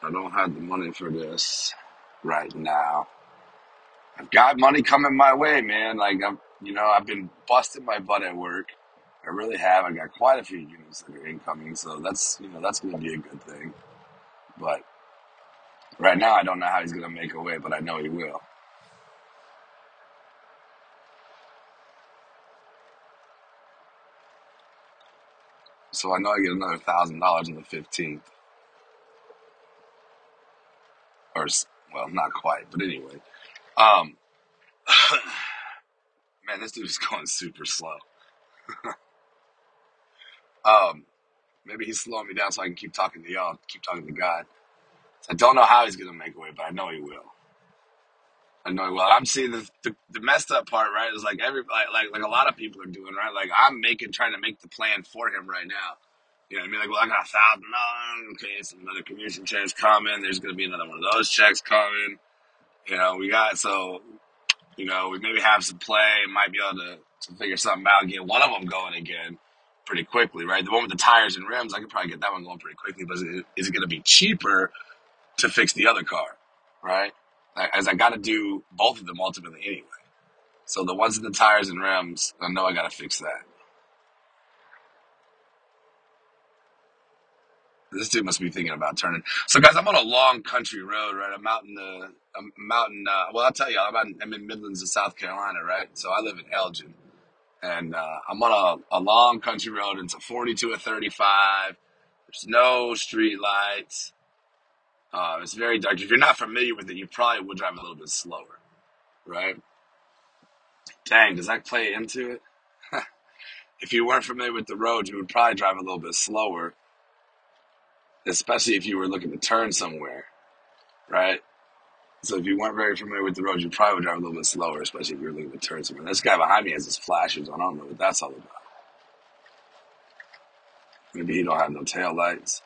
I 0.03 0.11
don't 0.11 0.31
have 0.31 0.55
the 0.55 0.61
money 0.61 0.93
for 0.93 1.11
this 1.11 1.73
right 2.23 2.55
now. 2.55 3.07
I've 4.19 4.31
got 4.31 4.59
money 4.59 4.83
coming 4.83 5.15
my 5.17 5.33
way, 5.35 5.61
man. 5.61 5.97
Like 5.97 6.19
I'm, 6.25 6.39
you 6.61 6.73
know, 6.73 6.85
I've 6.85 7.05
been 7.05 7.31
busting 7.47 7.85
my 7.85 7.99
butt 7.99 8.23
at 8.23 8.35
work. 8.35 8.67
I 9.25 9.29
really 9.31 9.57
have. 9.57 9.85
I 9.85 9.91
got 9.91 10.11
quite 10.17 10.39
a 10.39 10.43
few 10.43 10.59
units 10.59 11.03
that 11.03 11.15
are 11.17 11.27
incoming, 11.27 11.75
so 11.75 11.99
that's 11.99 12.37
you 12.41 12.49
know 12.49 12.61
that's 12.61 12.79
going 12.81 12.93
to 12.95 12.99
be 13.01 13.13
a 13.13 13.17
good 13.17 13.41
thing. 13.43 13.73
But 14.59 14.81
right 15.99 16.17
now, 16.17 16.35
I 16.35 16.43
don't 16.43 16.59
know 16.59 16.67
how 16.67 16.81
he's 16.81 16.93
going 16.93 17.03
to 17.03 17.09
make 17.21 17.33
a 17.35 17.41
way, 17.41 17.57
but 17.59 17.73
I 17.73 17.79
know 17.79 17.99
he 18.01 18.09
will. 18.09 18.41
So 25.95 26.15
I 26.15 26.19
know 26.19 26.31
I 26.31 26.39
get 26.41 26.51
another 26.53 26.77
thousand 26.79 27.19
dollars 27.19 27.49
on 27.49 27.55
the 27.55 27.63
fifteenth, 27.63 28.29
or 31.35 31.47
well, 31.93 32.09
not 32.09 32.33
quite, 32.33 32.71
but 32.71 32.81
anyway. 32.81 33.15
Um, 33.77 34.17
man, 36.47 36.61
this 36.61 36.73
dude 36.73 36.85
is 36.85 36.97
going 37.11 37.27
super 37.27 37.65
slow. 37.65 37.97
Um, 40.65 41.05
maybe 41.65 41.85
he's 41.85 42.01
slowing 42.01 42.27
me 42.27 42.33
down 42.35 42.51
so 42.51 42.63
I 42.63 42.67
can 42.67 42.75
keep 42.75 42.93
talking 42.93 43.23
to 43.23 43.31
y'all, 43.31 43.59
keep 43.67 43.83
talking 43.83 44.07
to 44.07 44.13
God. 44.13 44.45
I 45.29 45.35
don't 45.35 45.55
know 45.55 45.65
how 45.65 45.85
he's 45.85 45.97
gonna 45.97 46.13
make 46.13 46.35
a 46.35 46.39
way, 46.39 46.49
but 46.57 46.63
I 46.65 46.71
know 46.71 46.89
he 46.89 47.01
will. 47.01 47.34
He 48.67 48.73
will. 48.73 49.01
I'm 49.01 49.25
seeing 49.25 49.51
the, 49.51 49.69
the 49.83 49.95
the 50.11 50.21
messed 50.21 50.51
up 50.51 50.69
part, 50.69 50.89
right? 50.93 51.11
Is 51.15 51.23
like 51.23 51.39
every 51.43 51.61
like, 51.61 51.87
like 51.93 52.11
like 52.11 52.23
a 52.23 52.29
lot 52.29 52.47
of 52.47 52.57
people 52.57 52.81
are 52.81 52.87
doing, 52.87 53.13
right? 53.15 53.33
Like 53.33 53.49
I'm 53.57 53.81
making 53.81 54.11
trying 54.13 54.33
to 54.33 54.39
make 54.39 54.61
the 54.61 54.69
plan 54.69 55.03
for 55.03 55.29
him 55.29 55.47
right 55.49 55.67
now. 55.67 55.97
You 56.49 56.57
know 56.57 56.63
what 56.63 56.67
I 56.67 56.71
mean? 56.71 56.79
Like, 56.81 56.89
well, 56.89 56.99
I 57.03 57.07
got 57.07 57.25
a 57.25 57.29
thousand 57.29 57.65
dollars. 57.71 58.33
Okay, 58.33 58.53
it's 58.59 58.73
another 58.73 59.03
commission 59.03 59.45
checks 59.45 59.73
coming. 59.73 60.21
There's 60.21 60.39
gonna 60.39 60.55
be 60.55 60.65
another 60.65 60.87
one 60.87 60.99
of 60.99 61.13
those 61.13 61.29
checks 61.29 61.61
coming. 61.61 62.17
You 62.87 62.97
know, 62.97 63.17
we 63.17 63.29
got 63.29 63.57
so 63.57 64.01
you 64.77 64.85
know 64.85 65.09
we 65.09 65.19
maybe 65.19 65.41
have 65.41 65.63
some 65.63 65.79
play. 65.79 66.09
Might 66.33 66.51
be 66.51 66.59
able 66.59 66.79
to 66.79 66.97
to 67.27 67.33
figure 67.37 67.57
something 67.57 67.85
out, 67.89 68.07
get 68.07 68.25
one 68.25 68.41
of 68.43 68.51
them 68.51 68.65
going 68.65 68.95
again 68.95 69.37
pretty 69.85 70.03
quickly, 70.03 70.45
right? 70.45 70.65
The 70.65 70.71
one 70.71 70.83
with 70.83 70.91
the 70.91 70.97
tires 70.97 71.35
and 71.37 71.47
rims, 71.47 71.73
I 71.73 71.79
could 71.79 71.89
probably 71.89 72.11
get 72.11 72.21
that 72.21 72.31
one 72.31 72.43
going 72.43 72.59
pretty 72.59 72.77
quickly. 72.77 73.05
But 73.05 73.17
is 73.17 73.23
it, 73.23 73.45
is 73.57 73.67
it 73.67 73.71
going 73.71 73.81
to 73.81 73.87
be 73.87 74.01
cheaper 74.01 74.71
to 75.39 75.49
fix 75.49 75.73
the 75.73 75.87
other 75.87 76.03
car, 76.03 76.37
right? 76.83 77.13
As 77.55 77.87
I 77.87 77.93
got 77.93 78.13
to 78.13 78.19
do 78.19 78.63
both 78.71 78.99
of 78.99 79.05
them 79.05 79.19
ultimately 79.19 79.61
anyway. 79.65 79.87
So 80.65 80.83
the 80.83 80.95
ones 80.95 81.17
in 81.17 81.23
the 81.23 81.31
tires 81.31 81.69
and 81.69 81.81
rims, 81.81 82.33
I 82.41 82.49
know 82.49 82.65
I 82.65 82.73
got 82.73 82.89
to 82.89 82.95
fix 82.95 83.19
that. 83.19 83.43
This 87.91 88.09
dude 88.09 88.25
must 88.25 88.41
be 88.41 88.49
thinking 88.49 88.73
about 88.73 88.97
turning. 88.97 89.23
So 89.47 89.61
guys, 89.61 89.75
I'm 89.77 89.87
on 89.87 89.95
a 89.95 90.01
long 90.01 90.43
country 90.43 90.83
road, 90.83 91.15
right? 91.15 91.31
I'm 91.33 91.47
out 91.47 91.63
in 91.63 91.75
the, 91.75 92.11
I'm 92.35 92.71
out 92.73 92.89
in, 92.89 93.05
uh, 93.09 93.25
well, 93.33 93.45
I'll 93.45 93.53
tell 93.53 93.71
you, 93.71 93.79
I'm, 93.79 93.95
out 93.95 94.07
in, 94.07 94.17
I'm 94.21 94.33
in 94.33 94.47
Midlands 94.47 94.81
of 94.81 94.89
South 94.89 95.15
Carolina, 95.15 95.59
right? 95.65 95.87
So 95.97 96.11
I 96.11 96.21
live 96.21 96.37
in 96.39 96.45
Elgin. 96.53 96.93
And 97.63 97.95
uh, 97.95 98.19
I'm 98.29 98.41
on 98.43 98.81
a, 98.91 98.97
a 98.97 98.99
long 98.99 99.39
country 99.39 99.71
road. 99.71 99.97
It's 99.99 100.13
a 100.13 100.19
42 100.19 100.73
or 100.73 100.77
35. 100.77 101.77
There's 102.27 102.45
no 102.47 102.95
street 102.95 103.39
lights. 103.39 104.13
Uh, 105.13 105.39
it's 105.41 105.53
very 105.53 105.79
dark. 105.79 106.01
If 106.01 106.09
you're 106.09 106.19
not 106.19 106.37
familiar 106.37 106.75
with 106.75 106.89
it, 106.89 106.97
you 106.97 107.07
probably 107.07 107.45
would 107.45 107.57
drive 107.57 107.73
a 107.73 107.81
little 107.81 107.95
bit 107.95 108.09
slower, 108.09 108.59
right? 109.25 109.55
Dang, 111.05 111.35
does 111.35 111.47
that 111.47 111.65
play 111.65 111.93
into 111.93 112.31
it? 112.31 112.41
if 113.81 113.93
you 113.93 114.05
weren't 114.07 114.25
familiar 114.25 114.53
with 114.53 114.67
the 114.67 114.75
road, 114.75 115.07
you 115.07 115.17
would 115.17 115.29
probably 115.29 115.55
drive 115.55 115.77
a 115.77 115.81
little 115.81 115.99
bit 115.99 116.15
slower, 116.15 116.73
especially 118.27 118.75
if 118.75 118.85
you 118.85 118.97
were 118.97 119.07
looking 119.07 119.31
to 119.31 119.37
turn 119.37 119.71
somewhere, 119.71 120.25
right? 121.09 121.41
So 122.23 122.37
if 122.37 122.45
you 122.45 122.57
weren't 122.57 122.75
very 122.75 122.95
familiar 122.95 123.23
with 123.23 123.35
the 123.35 123.43
road, 123.43 123.61
you 123.61 123.69
probably 123.69 123.95
would 123.95 124.03
drive 124.03 124.17
a 124.17 124.21
little 124.21 124.35
bit 124.35 124.45
slower, 124.45 124.81
especially 124.81 125.15
if 125.15 125.21
you 125.21 125.27
were 125.27 125.33
looking 125.33 125.51
to 125.51 125.59
turn 125.59 125.83
somewhere. 125.83 126.07
This 126.07 126.21
guy 126.21 126.37
behind 126.37 126.65
me 126.65 126.71
has 126.71 126.85
his 126.85 126.97
flashers 126.97 127.49
on. 127.49 127.61
I 127.61 127.63
don't 127.65 127.77
know 127.77 127.85
what 127.85 127.99
that's 127.99 128.21
all 128.23 128.29
about. 128.31 128.49
Maybe 131.13 131.35
he 131.35 131.43
don't 131.43 131.59
have 131.59 131.71
no 131.71 131.83
tail 131.83 132.15
lights. 132.15 132.61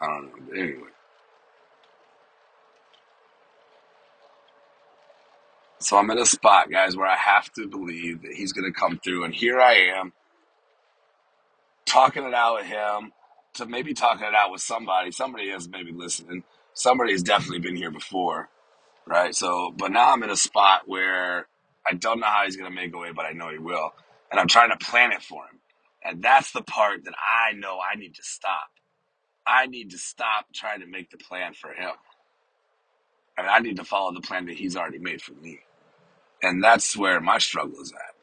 I 0.00 0.06
don't 0.06 0.24
know. 0.26 0.32
But 0.48 0.58
anyway, 0.58 0.88
so 5.84 5.98
I'm 5.98 6.10
in 6.10 6.18
a 6.18 6.24
spot, 6.24 6.70
guys, 6.70 6.96
where 6.96 7.06
I 7.06 7.16
have 7.16 7.52
to 7.52 7.68
believe 7.68 8.22
that 8.22 8.32
he's 8.32 8.52
going 8.52 8.70
to 8.70 8.78
come 8.78 8.98
through, 8.98 9.24
and 9.24 9.34
here 9.34 9.60
I 9.60 9.74
am 9.98 10.14
talking 11.84 12.24
it 12.24 12.32
out 12.32 12.54
with 12.56 12.66
him, 12.66 13.12
to 13.54 13.66
maybe 13.66 13.92
talking 13.92 14.26
it 14.26 14.34
out 14.34 14.50
with 14.50 14.62
somebody. 14.62 15.10
Somebody 15.12 15.44
is 15.44 15.68
maybe 15.68 15.92
listening. 15.92 16.42
Somebody 16.72 17.12
has 17.12 17.22
definitely 17.22 17.60
been 17.60 17.76
here 17.76 17.90
before, 17.90 18.48
right? 19.06 19.34
So, 19.34 19.72
but 19.76 19.92
now 19.92 20.12
I'm 20.12 20.22
in 20.22 20.30
a 20.30 20.36
spot 20.36 20.82
where 20.86 21.48
I 21.86 21.92
don't 21.92 22.18
know 22.18 22.26
how 22.26 22.44
he's 22.46 22.56
going 22.56 22.70
to 22.70 22.74
make 22.74 22.94
a 22.94 22.98
way, 22.98 23.12
but 23.14 23.26
I 23.26 23.32
know 23.32 23.50
he 23.50 23.58
will. 23.58 23.92
And 24.30 24.40
I'm 24.40 24.48
trying 24.48 24.70
to 24.70 24.84
plan 24.84 25.12
it 25.12 25.22
for 25.22 25.44
him. 25.44 25.60
And 26.02 26.22
that's 26.22 26.50
the 26.52 26.62
part 26.62 27.04
that 27.04 27.14
I 27.14 27.52
know 27.52 27.78
I 27.78 27.96
need 27.96 28.14
to 28.16 28.22
stop. 28.22 28.70
I 29.46 29.66
need 29.66 29.90
to 29.90 29.98
stop 29.98 30.46
trying 30.54 30.80
to 30.80 30.86
make 30.86 31.10
the 31.10 31.18
plan 31.18 31.52
for 31.52 31.72
him. 31.72 31.92
And 33.36 33.46
I 33.46 33.58
need 33.58 33.76
to 33.76 33.84
follow 33.84 34.12
the 34.14 34.20
plan 34.20 34.46
that 34.46 34.56
he's 34.56 34.76
already 34.76 34.98
made 34.98 35.20
for 35.20 35.32
me. 35.32 35.60
And 36.44 36.64
that's 36.64 36.96
where 36.96 37.20
my 37.20 37.38
struggle 37.38 37.80
is 37.82 37.92
at, 37.94 38.16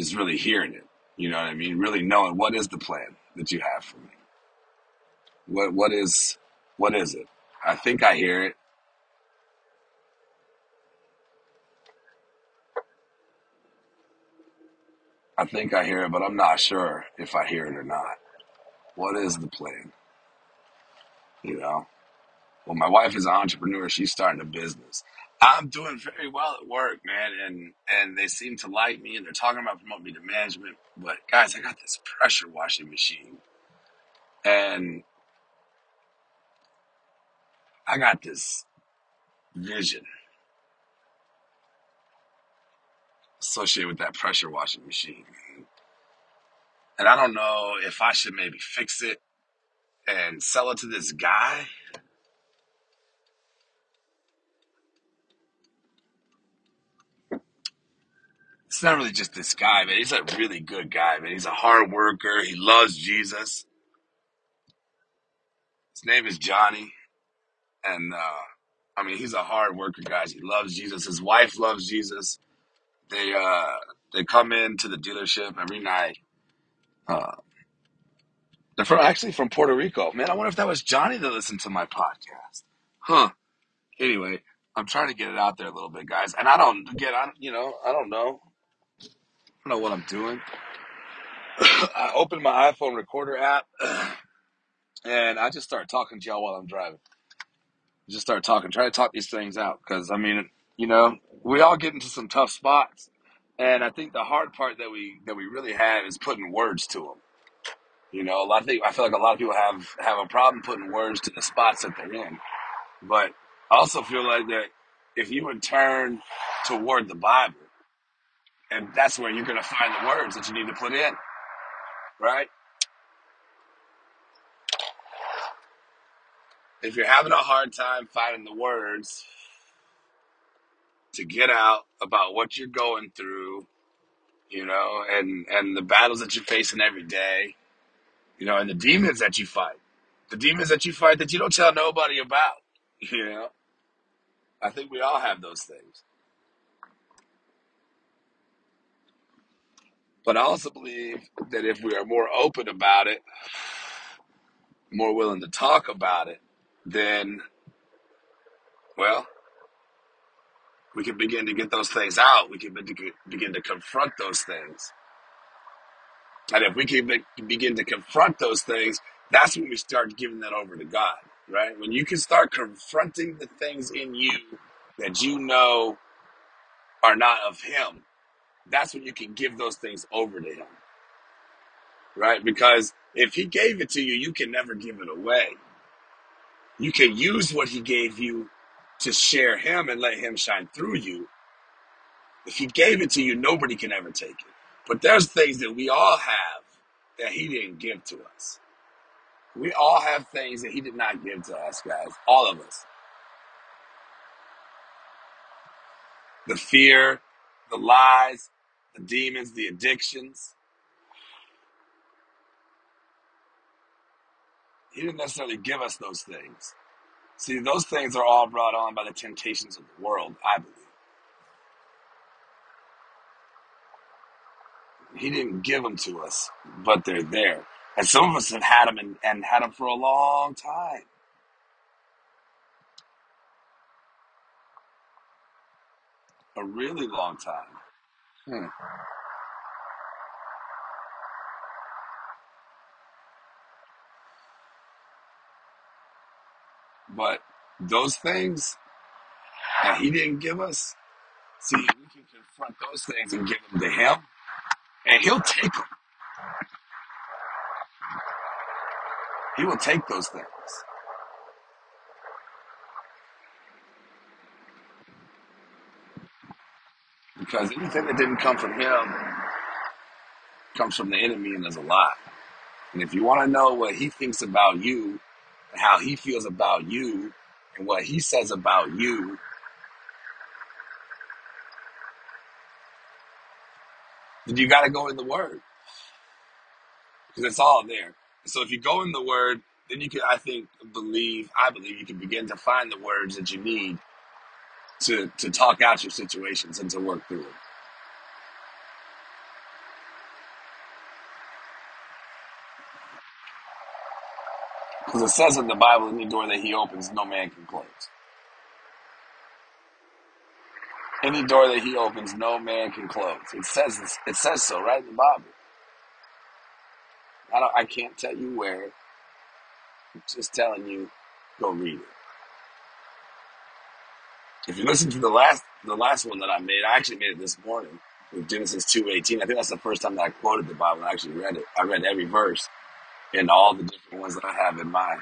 is 0.00 0.16
really 0.16 0.36
hearing 0.38 0.74
it. 0.74 0.86
You 1.16 1.30
know 1.30 1.38
what 1.38 1.46
I 1.46 1.54
mean? 1.54 1.78
Really 1.78 2.02
knowing 2.02 2.36
what 2.36 2.54
is 2.54 2.68
the 2.68 2.78
plan 2.78 3.16
that 3.36 3.52
you 3.52 3.60
have 3.74 3.84
for 3.84 3.98
me. 3.98 4.10
What 5.46 5.74
what 5.74 5.92
is 5.92 6.38
what 6.78 6.94
is 6.94 7.14
it? 7.14 7.26
I 7.64 7.76
think 7.76 8.02
I 8.02 8.16
hear 8.16 8.44
it. 8.44 8.56
I 15.38 15.46
think 15.46 15.74
I 15.74 15.84
hear 15.84 16.04
it, 16.04 16.12
but 16.12 16.22
I'm 16.22 16.36
not 16.36 16.60
sure 16.60 17.04
if 17.18 17.34
I 17.34 17.46
hear 17.46 17.66
it 17.66 17.76
or 17.76 17.84
not. 17.84 18.16
What 18.96 19.16
is 19.16 19.36
the 19.38 19.48
plan? 19.48 19.92
You 21.44 21.58
know? 21.58 21.86
Well, 22.66 22.76
my 22.76 22.88
wife 22.88 23.16
is 23.16 23.26
an 23.26 23.32
entrepreneur. 23.34 23.88
She's 23.88 24.12
starting 24.12 24.40
a 24.42 24.44
business. 24.44 25.04
I'm 25.40 25.68
doing 25.68 25.98
very 25.98 26.28
well 26.28 26.56
at 26.60 26.68
work, 26.68 27.00
man, 27.06 27.32
and 27.46 27.72
and 27.88 28.18
they 28.18 28.26
seem 28.28 28.56
to 28.58 28.68
like 28.68 29.00
me, 29.00 29.16
and 29.16 29.24
they're 29.26 29.32
talking 29.32 29.60
about 29.60 29.80
promoting 29.80 30.04
me 30.06 30.12
to 30.14 30.20
management. 30.20 30.76
But 30.96 31.18
guys, 31.30 31.54
I 31.54 31.60
got 31.60 31.80
this 31.80 32.00
pressure 32.04 32.48
washing 32.48 32.90
machine, 32.90 33.38
and 34.44 35.04
I 37.86 37.98
got 37.98 38.22
this 38.22 38.64
vision 39.56 40.02
associated 43.42 43.88
with 43.88 43.98
that 43.98 44.14
pressure 44.14 44.50
washing 44.50 44.86
machine, 44.86 45.24
and 46.98 47.08
I 47.08 47.16
don't 47.16 47.34
know 47.34 47.74
if 47.84 48.02
I 48.02 48.12
should 48.12 48.34
maybe 48.34 48.58
fix 48.58 49.02
it 49.02 49.20
and 50.08 50.42
sell 50.42 50.70
it 50.70 50.78
to 50.78 50.86
this 50.86 51.12
guy. 51.12 51.66
It's 58.68 58.82
not 58.82 58.98
really 58.98 59.12
just 59.12 59.32
this 59.32 59.54
guy, 59.54 59.84
man. 59.84 59.96
He's 59.96 60.12
a 60.12 60.22
really 60.36 60.60
good 60.60 60.90
guy, 60.90 61.18
man. 61.20 61.32
He's 61.32 61.46
a 61.46 61.50
hard 61.50 61.90
worker. 61.90 62.44
He 62.44 62.54
loves 62.54 62.98
Jesus. 62.98 63.64
His 65.94 66.04
name 66.04 66.26
is 66.26 66.36
Johnny, 66.36 66.92
and 67.82 68.12
uh, 68.12 68.42
I 68.94 69.04
mean, 69.04 69.16
he's 69.16 69.32
a 69.32 69.42
hard 69.42 69.74
worker, 69.74 70.02
guys. 70.04 70.32
He 70.32 70.40
loves 70.42 70.76
Jesus. 70.76 71.06
His 71.06 71.20
wife 71.20 71.58
loves 71.58 71.88
Jesus. 71.88 72.38
They 73.10 73.32
uh, 73.34 73.76
they 74.12 74.24
come 74.24 74.52
into 74.52 74.86
the 74.86 74.96
dealership 74.98 75.58
every 75.58 75.80
night. 75.80 76.18
Uh, 77.08 77.36
they're 78.76 78.84
from 78.84 79.00
actually 79.00 79.32
from 79.32 79.48
Puerto 79.48 79.74
Rico. 79.74 80.12
Man, 80.12 80.28
I 80.28 80.34
wonder 80.34 80.50
if 80.50 80.56
that 80.56 80.68
was 80.68 80.82
Johnny 80.82 81.16
that 81.16 81.32
listened 81.32 81.60
to 81.60 81.70
my 81.70 81.86
podcast. 81.86 82.64
Huh. 82.98 83.30
Anyway, 83.98 84.42
I'm 84.76 84.86
trying 84.86 85.08
to 85.08 85.14
get 85.14 85.30
it 85.30 85.38
out 85.38 85.56
there 85.56 85.68
a 85.68 85.74
little 85.74 85.88
bit, 85.88 86.06
guys. 86.06 86.34
And 86.38 86.46
I 86.46 86.58
don't 86.58 86.86
again, 86.90 87.14
I 87.14 87.30
you 87.38 87.50
know, 87.50 87.72
I 87.84 87.92
don't 87.92 88.10
know. 88.10 88.40
Don't 89.68 89.80
know 89.80 89.82
what 89.82 89.92
I'm 89.92 90.04
doing. 90.08 90.40
I 91.60 92.12
open 92.14 92.42
my 92.42 92.72
iPhone 92.72 92.96
recorder 92.96 93.36
app 93.36 93.66
and 95.04 95.38
I 95.38 95.50
just 95.50 95.66
start 95.66 95.90
talking 95.90 96.20
to 96.20 96.26
y'all 96.26 96.42
while 96.42 96.54
I'm 96.54 96.66
driving. 96.66 97.00
Just 98.08 98.22
start 98.22 98.44
talking, 98.44 98.70
try 98.70 98.86
to 98.86 98.90
talk 98.90 99.12
these 99.12 99.28
things 99.28 99.58
out 99.58 99.80
because 99.86 100.10
I 100.10 100.16
mean, 100.16 100.48
you 100.78 100.86
know, 100.86 101.18
we 101.44 101.60
all 101.60 101.76
get 101.76 101.92
into 101.92 102.06
some 102.06 102.28
tough 102.28 102.48
spots, 102.48 103.10
and 103.58 103.84
I 103.84 103.90
think 103.90 104.14
the 104.14 104.24
hard 104.24 104.54
part 104.54 104.78
that 104.78 104.90
we 104.90 105.18
that 105.26 105.36
we 105.36 105.44
really 105.44 105.74
have 105.74 106.06
is 106.06 106.16
putting 106.16 106.50
words 106.50 106.86
to 106.88 107.00
them. 107.00 107.20
You 108.10 108.24
know, 108.24 108.42
a 108.42 108.46
lot 108.46 108.62
of 108.62 108.68
things, 108.68 108.80
I 108.86 108.92
feel 108.92 109.04
like 109.04 109.12
a 109.12 109.18
lot 109.18 109.34
of 109.34 109.38
people 109.38 109.52
have 109.52 109.86
have 109.98 110.18
a 110.18 110.26
problem 110.26 110.62
putting 110.62 110.90
words 110.90 111.20
to 111.22 111.30
the 111.34 111.42
spots 111.42 111.82
that 111.82 111.92
they're 111.94 112.14
in, 112.14 112.38
but 113.02 113.32
I 113.70 113.76
also 113.76 114.00
feel 114.00 114.26
like 114.26 114.46
that 114.46 114.68
if 115.14 115.30
you 115.30 115.44
would 115.44 115.62
turn 115.62 116.22
toward 116.64 117.06
the 117.08 117.14
Bible, 117.14 117.67
and 118.70 118.88
that's 118.94 119.18
where 119.18 119.30
you're 119.30 119.44
going 119.44 119.58
to 119.58 119.64
find 119.64 119.92
the 120.00 120.06
words 120.06 120.34
that 120.36 120.48
you 120.48 120.54
need 120.54 120.66
to 120.68 120.74
put 120.74 120.92
in, 120.92 121.12
right? 122.20 122.48
If 126.82 126.96
you're 126.96 127.06
having 127.06 127.32
a 127.32 127.36
hard 127.36 127.72
time 127.72 128.06
finding 128.06 128.44
the 128.44 128.54
words 128.54 129.24
to 131.14 131.24
get 131.24 131.50
out 131.50 131.86
about 132.00 132.34
what 132.34 132.56
you're 132.56 132.68
going 132.68 133.10
through, 133.16 133.66
you 134.50 134.64
know, 134.64 135.04
and 135.10 135.46
and 135.50 135.76
the 135.76 135.82
battles 135.82 136.20
that 136.20 136.34
you're 136.36 136.44
facing 136.44 136.80
every 136.80 137.02
day, 137.02 137.56
you 138.38 138.46
know, 138.46 138.56
and 138.56 138.70
the 138.70 138.74
demons 138.74 139.18
that 139.18 139.38
you 139.38 139.46
fight, 139.46 139.76
the 140.30 140.36
demons 140.36 140.68
that 140.68 140.84
you 140.84 140.92
fight 140.92 141.18
that 141.18 141.32
you 141.32 141.38
don't 141.38 141.52
tell 141.52 141.74
nobody 141.74 142.18
about, 142.18 142.62
you 143.00 143.24
know. 143.24 143.48
I 144.62 144.70
think 144.70 144.90
we 144.90 145.00
all 145.00 145.20
have 145.20 145.40
those 145.40 145.62
things, 145.62 146.02
but 150.28 150.38
I 150.38 150.42
also 150.42 150.70
believe 150.70 151.18
that 151.50 151.66
if 151.66 151.82
we 151.82 151.96
are 151.96 152.06
more 152.06 152.28
open 152.30 152.68
about 152.68 153.08
it, 153.08 153.22
more 154.92 155.14
willing 155.14 155.42
to 155.42 155.48
talk 155.48 155.88
about 155.88 156.28
it, 156.28 156.40
then 156.86 157.42
well, 158.98 159.26
We 160.94 161.04
can 161.04 161.16
begin 161.16 161.46
to 161.46 161.54
get 161.54 161.70
those 161.70 161.88
things 161.90 162.18
out. 162.18 162.50
We 162.50 162.58
can 162.58 162.74
be- 162.74 163.12
begin 163.28 163.52
to 163.54 163.62
confront 163.62 164.14
those 164.18 164.42
things. 164.42 164.92
And 166.52 166.64
if 166.64 166.76
we 166.76 166.86
can 166.86 167.06
be- 167.06 167.24
begin 167.46 167.76
to 167.76 167.84
confront 167.84 168.38
those 168.38 168.62
things, 168.62 169.00
that's 169.30 169.56
when 169.56 169.68
we 169.70 169.76
start 169.76 170.16
giving 170.16 170.40
that 170.40 170.52
over 170.54 170.76
to 170.76 170.84
God, 170.84 171.18
right? 171.48 171.78
When 171.78 171.92
you 171.92 172.04
can 172.06 172.18
start 172.18 172.52
confronting 172.52 173.38
the 173.38 173.46
things 173.46 173.90
in 173.90 174.14
you 174.14 174.58
that 174.98 175.22
you 175.22 175.38
know 175.38 175.98
are 177.04 177.16
not 177.16 177.40
of 177.42 177.62
Him, 177.62 178.04
that's 178.70 178.94
when 178.94 179.04
you 179.04 179.12
can 179.14 179.34
give 179.34 179.58
those 179.58 179.76
things 179.76 180.06
over 180.12 180.40
to 180.40 180.48
Him, 180.54 180.66
right? 182.16 182.44
Because 182.44 182.94
if 183.14 183.34
He 183.34 183.46
gave 183.46 183.80
it 183.80 183.90
to 183.90 184.02
you, 184.02 184.14
you 184.14 184.32
can 184.32 184.50
never 184.52 184.74
give 184.74 185.00
it 185.00 185.08
away. 185.10 185.48
You 186.78 186.92
can 186.92 187.16
use 187.16 187.52
what 187.54 187.70
He 187.70 187.80
gave 187.80 188.18
you 188.18 188.50
to 189.00 189.12
share 189.12 189.58
Him 189.58 189.88
and 189.88 190.00
let 190.00 190.18
Him 190.18 190.36
shine 190.36 190.68
through 190.74 190.98
you 190.98 191.26
If 192.46 192.56
he 192.56 192.66
gave 192.66 193.00
it 193.02 193.10
to 193.12 193.22
you, 193.22 193.36
nobody 193.36 193.76
can 193.76 193.92
ever 193.92 194.10
take 194.10 194.30
it. 194.32 194.52
But 194.88 195.02
there's 195.02 195.28
things 195.28 195.58
that 195.60 195.74
we 195.74 195.88
all 195.88 196.16
have 196.16 196.64
that 197.18 197.30
he 197.30 197.48
didn't 197.48 197.78
give 197.78 198.04
to 198.06 198.18
us. 198.36 198.58
We 199.56 199.72
all 199.72 200.00
have 200.00 200.28
things 200.28 200.62
that 200.62 200.72
he 200.72 200.80
did 200.80 200.96
not 200.96 201.24
give 201.24 201.44
to 201.46 201.56
us, 201.56 201.82
guys. 201.86 202.08
All 202.28 202.50
of 202.50 202.60
us. 202.60 202.84
The 206.48 206.56
fear, 206.56 207.20
the 207.70 207.78
lies, 207.78 208.50
the 208.96 209.02
demons, 209.04 209.52
the 209.52 209.66
addictions. 209.68 210.54
He 214.92 215.02
didn't 215.02 215.18
necessarily 215.18 215.56
give 215.58 215.80
us 215.82 215.96
those 215.96 216.22
things. 216.22 216.74
See, 217.38 217.60
those 217.60 217.84
things 217.86 218.16
are 218.16 218.24
all 218.24 218.48
brought 218.48 218.74
on 218.74 218.94
by 218.94 219.04
the 219.04 219.12
temptations 219.12 219.76
of 219.78 219.84
the 219.98 220.04
world, 220.04 220.36
I 220.44 220.58
believe. 220.58 220.76
He 225.16 225.30
didn't 225.30 225.62
give 225.62 225.82
them 225.82 225.96
to 225.98 226.22
us, 226.22 226.50
but 226.84 227.04
they're 227.04 227.22
there. 227.22 227.66
And 227.96 228.06
some 228.06 228.30
of 228.30 228.36
us 228.36 228.50
have 228.52 228.62
had 228.62 228.86
them 228.88 228.98
and, 228.98 229.16
and 229.24 229.44
had 229.44 229.62
them 229.62 229.72
for 229.72 229.86
a 229.86 229.94
long 229.94 230.54
time, 230.54 231.02
a 236.56 236.64
really 236.64 237.06
long 237.08 237.36
time. 237.38 237.87
Hmm. 238.48 238.66
But 247.16 247.40
those 247.80 248.16
things 248.16 248.76
that 249.82 249.98
he 250.00 250.10
didn't 250.10 250.40
give 250.40 250.60
us, 250.60 250.94
see, 251.60 251.76
we 251.76 251.84
can 251.84 252.24
confront 252.32 252.76
those 252.80 253.04
things 253.04 253.32
and 253.32 253.46
give 253.46 253.58
them 253.70 253.80
to 253.80 253.90
him, 253.90 254.16
and 255.06 255.22
he'll 255.22 255.40
take 255.40 255.72
them. 255.72 255.84
He 259.56 259.64
will 259.64 259.76
take 259.76 260.06
those 260.08 260.28
things. 260.28 260.44
Because 267.48 267.72
anything 267.72 268.06
that 268.06 268.18
didn't 268.18 268.38
come 268.38 268.58
from 268.58 268.80
him 268.80 269.14
comes 270.76 270.96
from 270.96 271.10
the 271.10 271.18
enemy 271.18 271.54
and 271.54 271.64
there's 271.64 271.76
a 271.76 271.82
lie. 271.82 272.12
And 272.92 273.02
if 273.02 273.14
you 273.14 273.24
want 273.24 273.46
to 273.46 273.52
know 273.52 273.74
what 273.74 273.94
he 273.96 274.10
thinks 274.10 274.42
about 274.42 274.82
you 274.84 275.20
and 275.72 275.80
how 275.80 275.98
he 276.00 276.16
feels 276.16 276.46
about 276.46 276.90
you 276.90 277.32
and 277.78 277.86
what 277.86 278.04
he 278.04 278.20
says 278.20 278.50
about 278.50 278.92
you, 278.94 279.38
then 284.46 284.56
you 284.56 284.68
got 284.68 284.82
to 284.84 284.90
go 284.90 285.08
in 285.08 285.16
the 285.16 285.24
word 285.24 285.60
because 287.28 287.44
it's 287.44 287.60
all 287.60 287.84
there. 287.86 288.14
So 288.46 288.62
if 288.62 288.70
you 288.70 288.80
go 288.80 289.02
in 289.02 289.12
the 289.12 289.22
word, 289.22 289.62
then 289.90 290.00
you 290.00 290.10
can, 290.10 290.22
I 290.28 290.36
think, 290.38 290.68
believe, 290.92 291.50
I 291.58 291.70
believe 291.70 291.98
you 291.98 292.06
can 292.06 292.18
begin 292.18 292.48
to 292.48 292.56
find 292.56 292.92
the 292.92 292.98
words 292.98 293.36
that 293.36 293.50
you 293.52 293.62
need 293.62 293.98
to, 295.00 295.30
to 295.38 295.50
talk 295.50 295.82
out 295.82 296.04
your 296.04 296.10
situations 296.10 296.78
and 296.78 296.90
to 296.90 297.00
work 297.00 297.26
through 297.28 297.42
it. 297.42 297.46
Because 305.06 305.22
it 305.22 305.30
says 305.30 305.56
in 305.56 305.68
the 305.68 305.74
Bible, 305.74 306.08
any 306.08 306.26
door 306.26 306.46
that 306.48 306.58
he 306.58 306.74
opens, 306.74 307.12
no 307.12 307.24
man 307.24 307.50
can 307.50 307.64
close. 307.66 307.84
Any 311.24 311.44
door 311.44 311.68
that 311.68 311.80
he 311.80 311.96
opens, 311.96 312.34
no 312.34 312.58
man 312.58 312.92
can 312.92 313.08
close. 313.08 313.38
It 313.54 313.64
says 313.64 313.98
this, 313.98 314.18
it 314.26 314.36
says 314.36 314.62
so 314.62 314.80
right 314.82 315.00
in 315.00 315.06
the 315.06 315.12
Bible. 315.16 315.50
I 317.54 317.60
don't, 317.60 317.72
I 317.76 317.84
can't 317.84 318.16
tell 318.18 318.36
you 318.36 318.56
where. 318.56 318.90
I'm 320.14 320.22
just 320.34 320.54
telling 320.54 320.86
you, 320.86 321.10
go 321.60 321.70
read 321.70 322.00
it. 322.00 322.17
If 324.68 324.78
you 324.78 324.84
listen 324.84 325.10
to 325.12 325.18
the 325.18 325.30
last 325.30 325.64
the 325.84 325.96
last 325.96 326.26
one 326.26 326.40
that 326.40 326.50
I 326.50 326.58
made, 326.58 326.82
I 326.86 326.96
actually 326.96 327.16
made 327.16 327.30
it 327.30 327.38
this 327.38 327.56
morning 327.64 328.00
with 328.32 328.48
Genesis 328.50 328.84
two 328.84 329.08
eighteen. 329.08 329.42
I 329.42 329.46
think 329.46 329.58
that's 329.58 329.70
the 329.70 329.78
first 329.78 330.02
time 330.02 330.16
that 330.16 330.22
I 330.22 330.30
quoted 330.30 330.68
the 330.68 330.74
Bible 330.74 331.04
I 331.04 331.10
actually 331.12 331.34
read 331.34 331.56
it. 331.56 331.64
I 331.78 331.84
read 331.84 332.04
every 332.04 332.26
verse 332.26 332.68
in 333.32 333.50
all 333.50 333.74
the 333.74 333.84
different 333.84 334.20
ones 334.22 334.34
that 334.34 334.44
I 334.44 334.52
have 334.52 334.78
in 334.78 334.90
my 334.90 335.18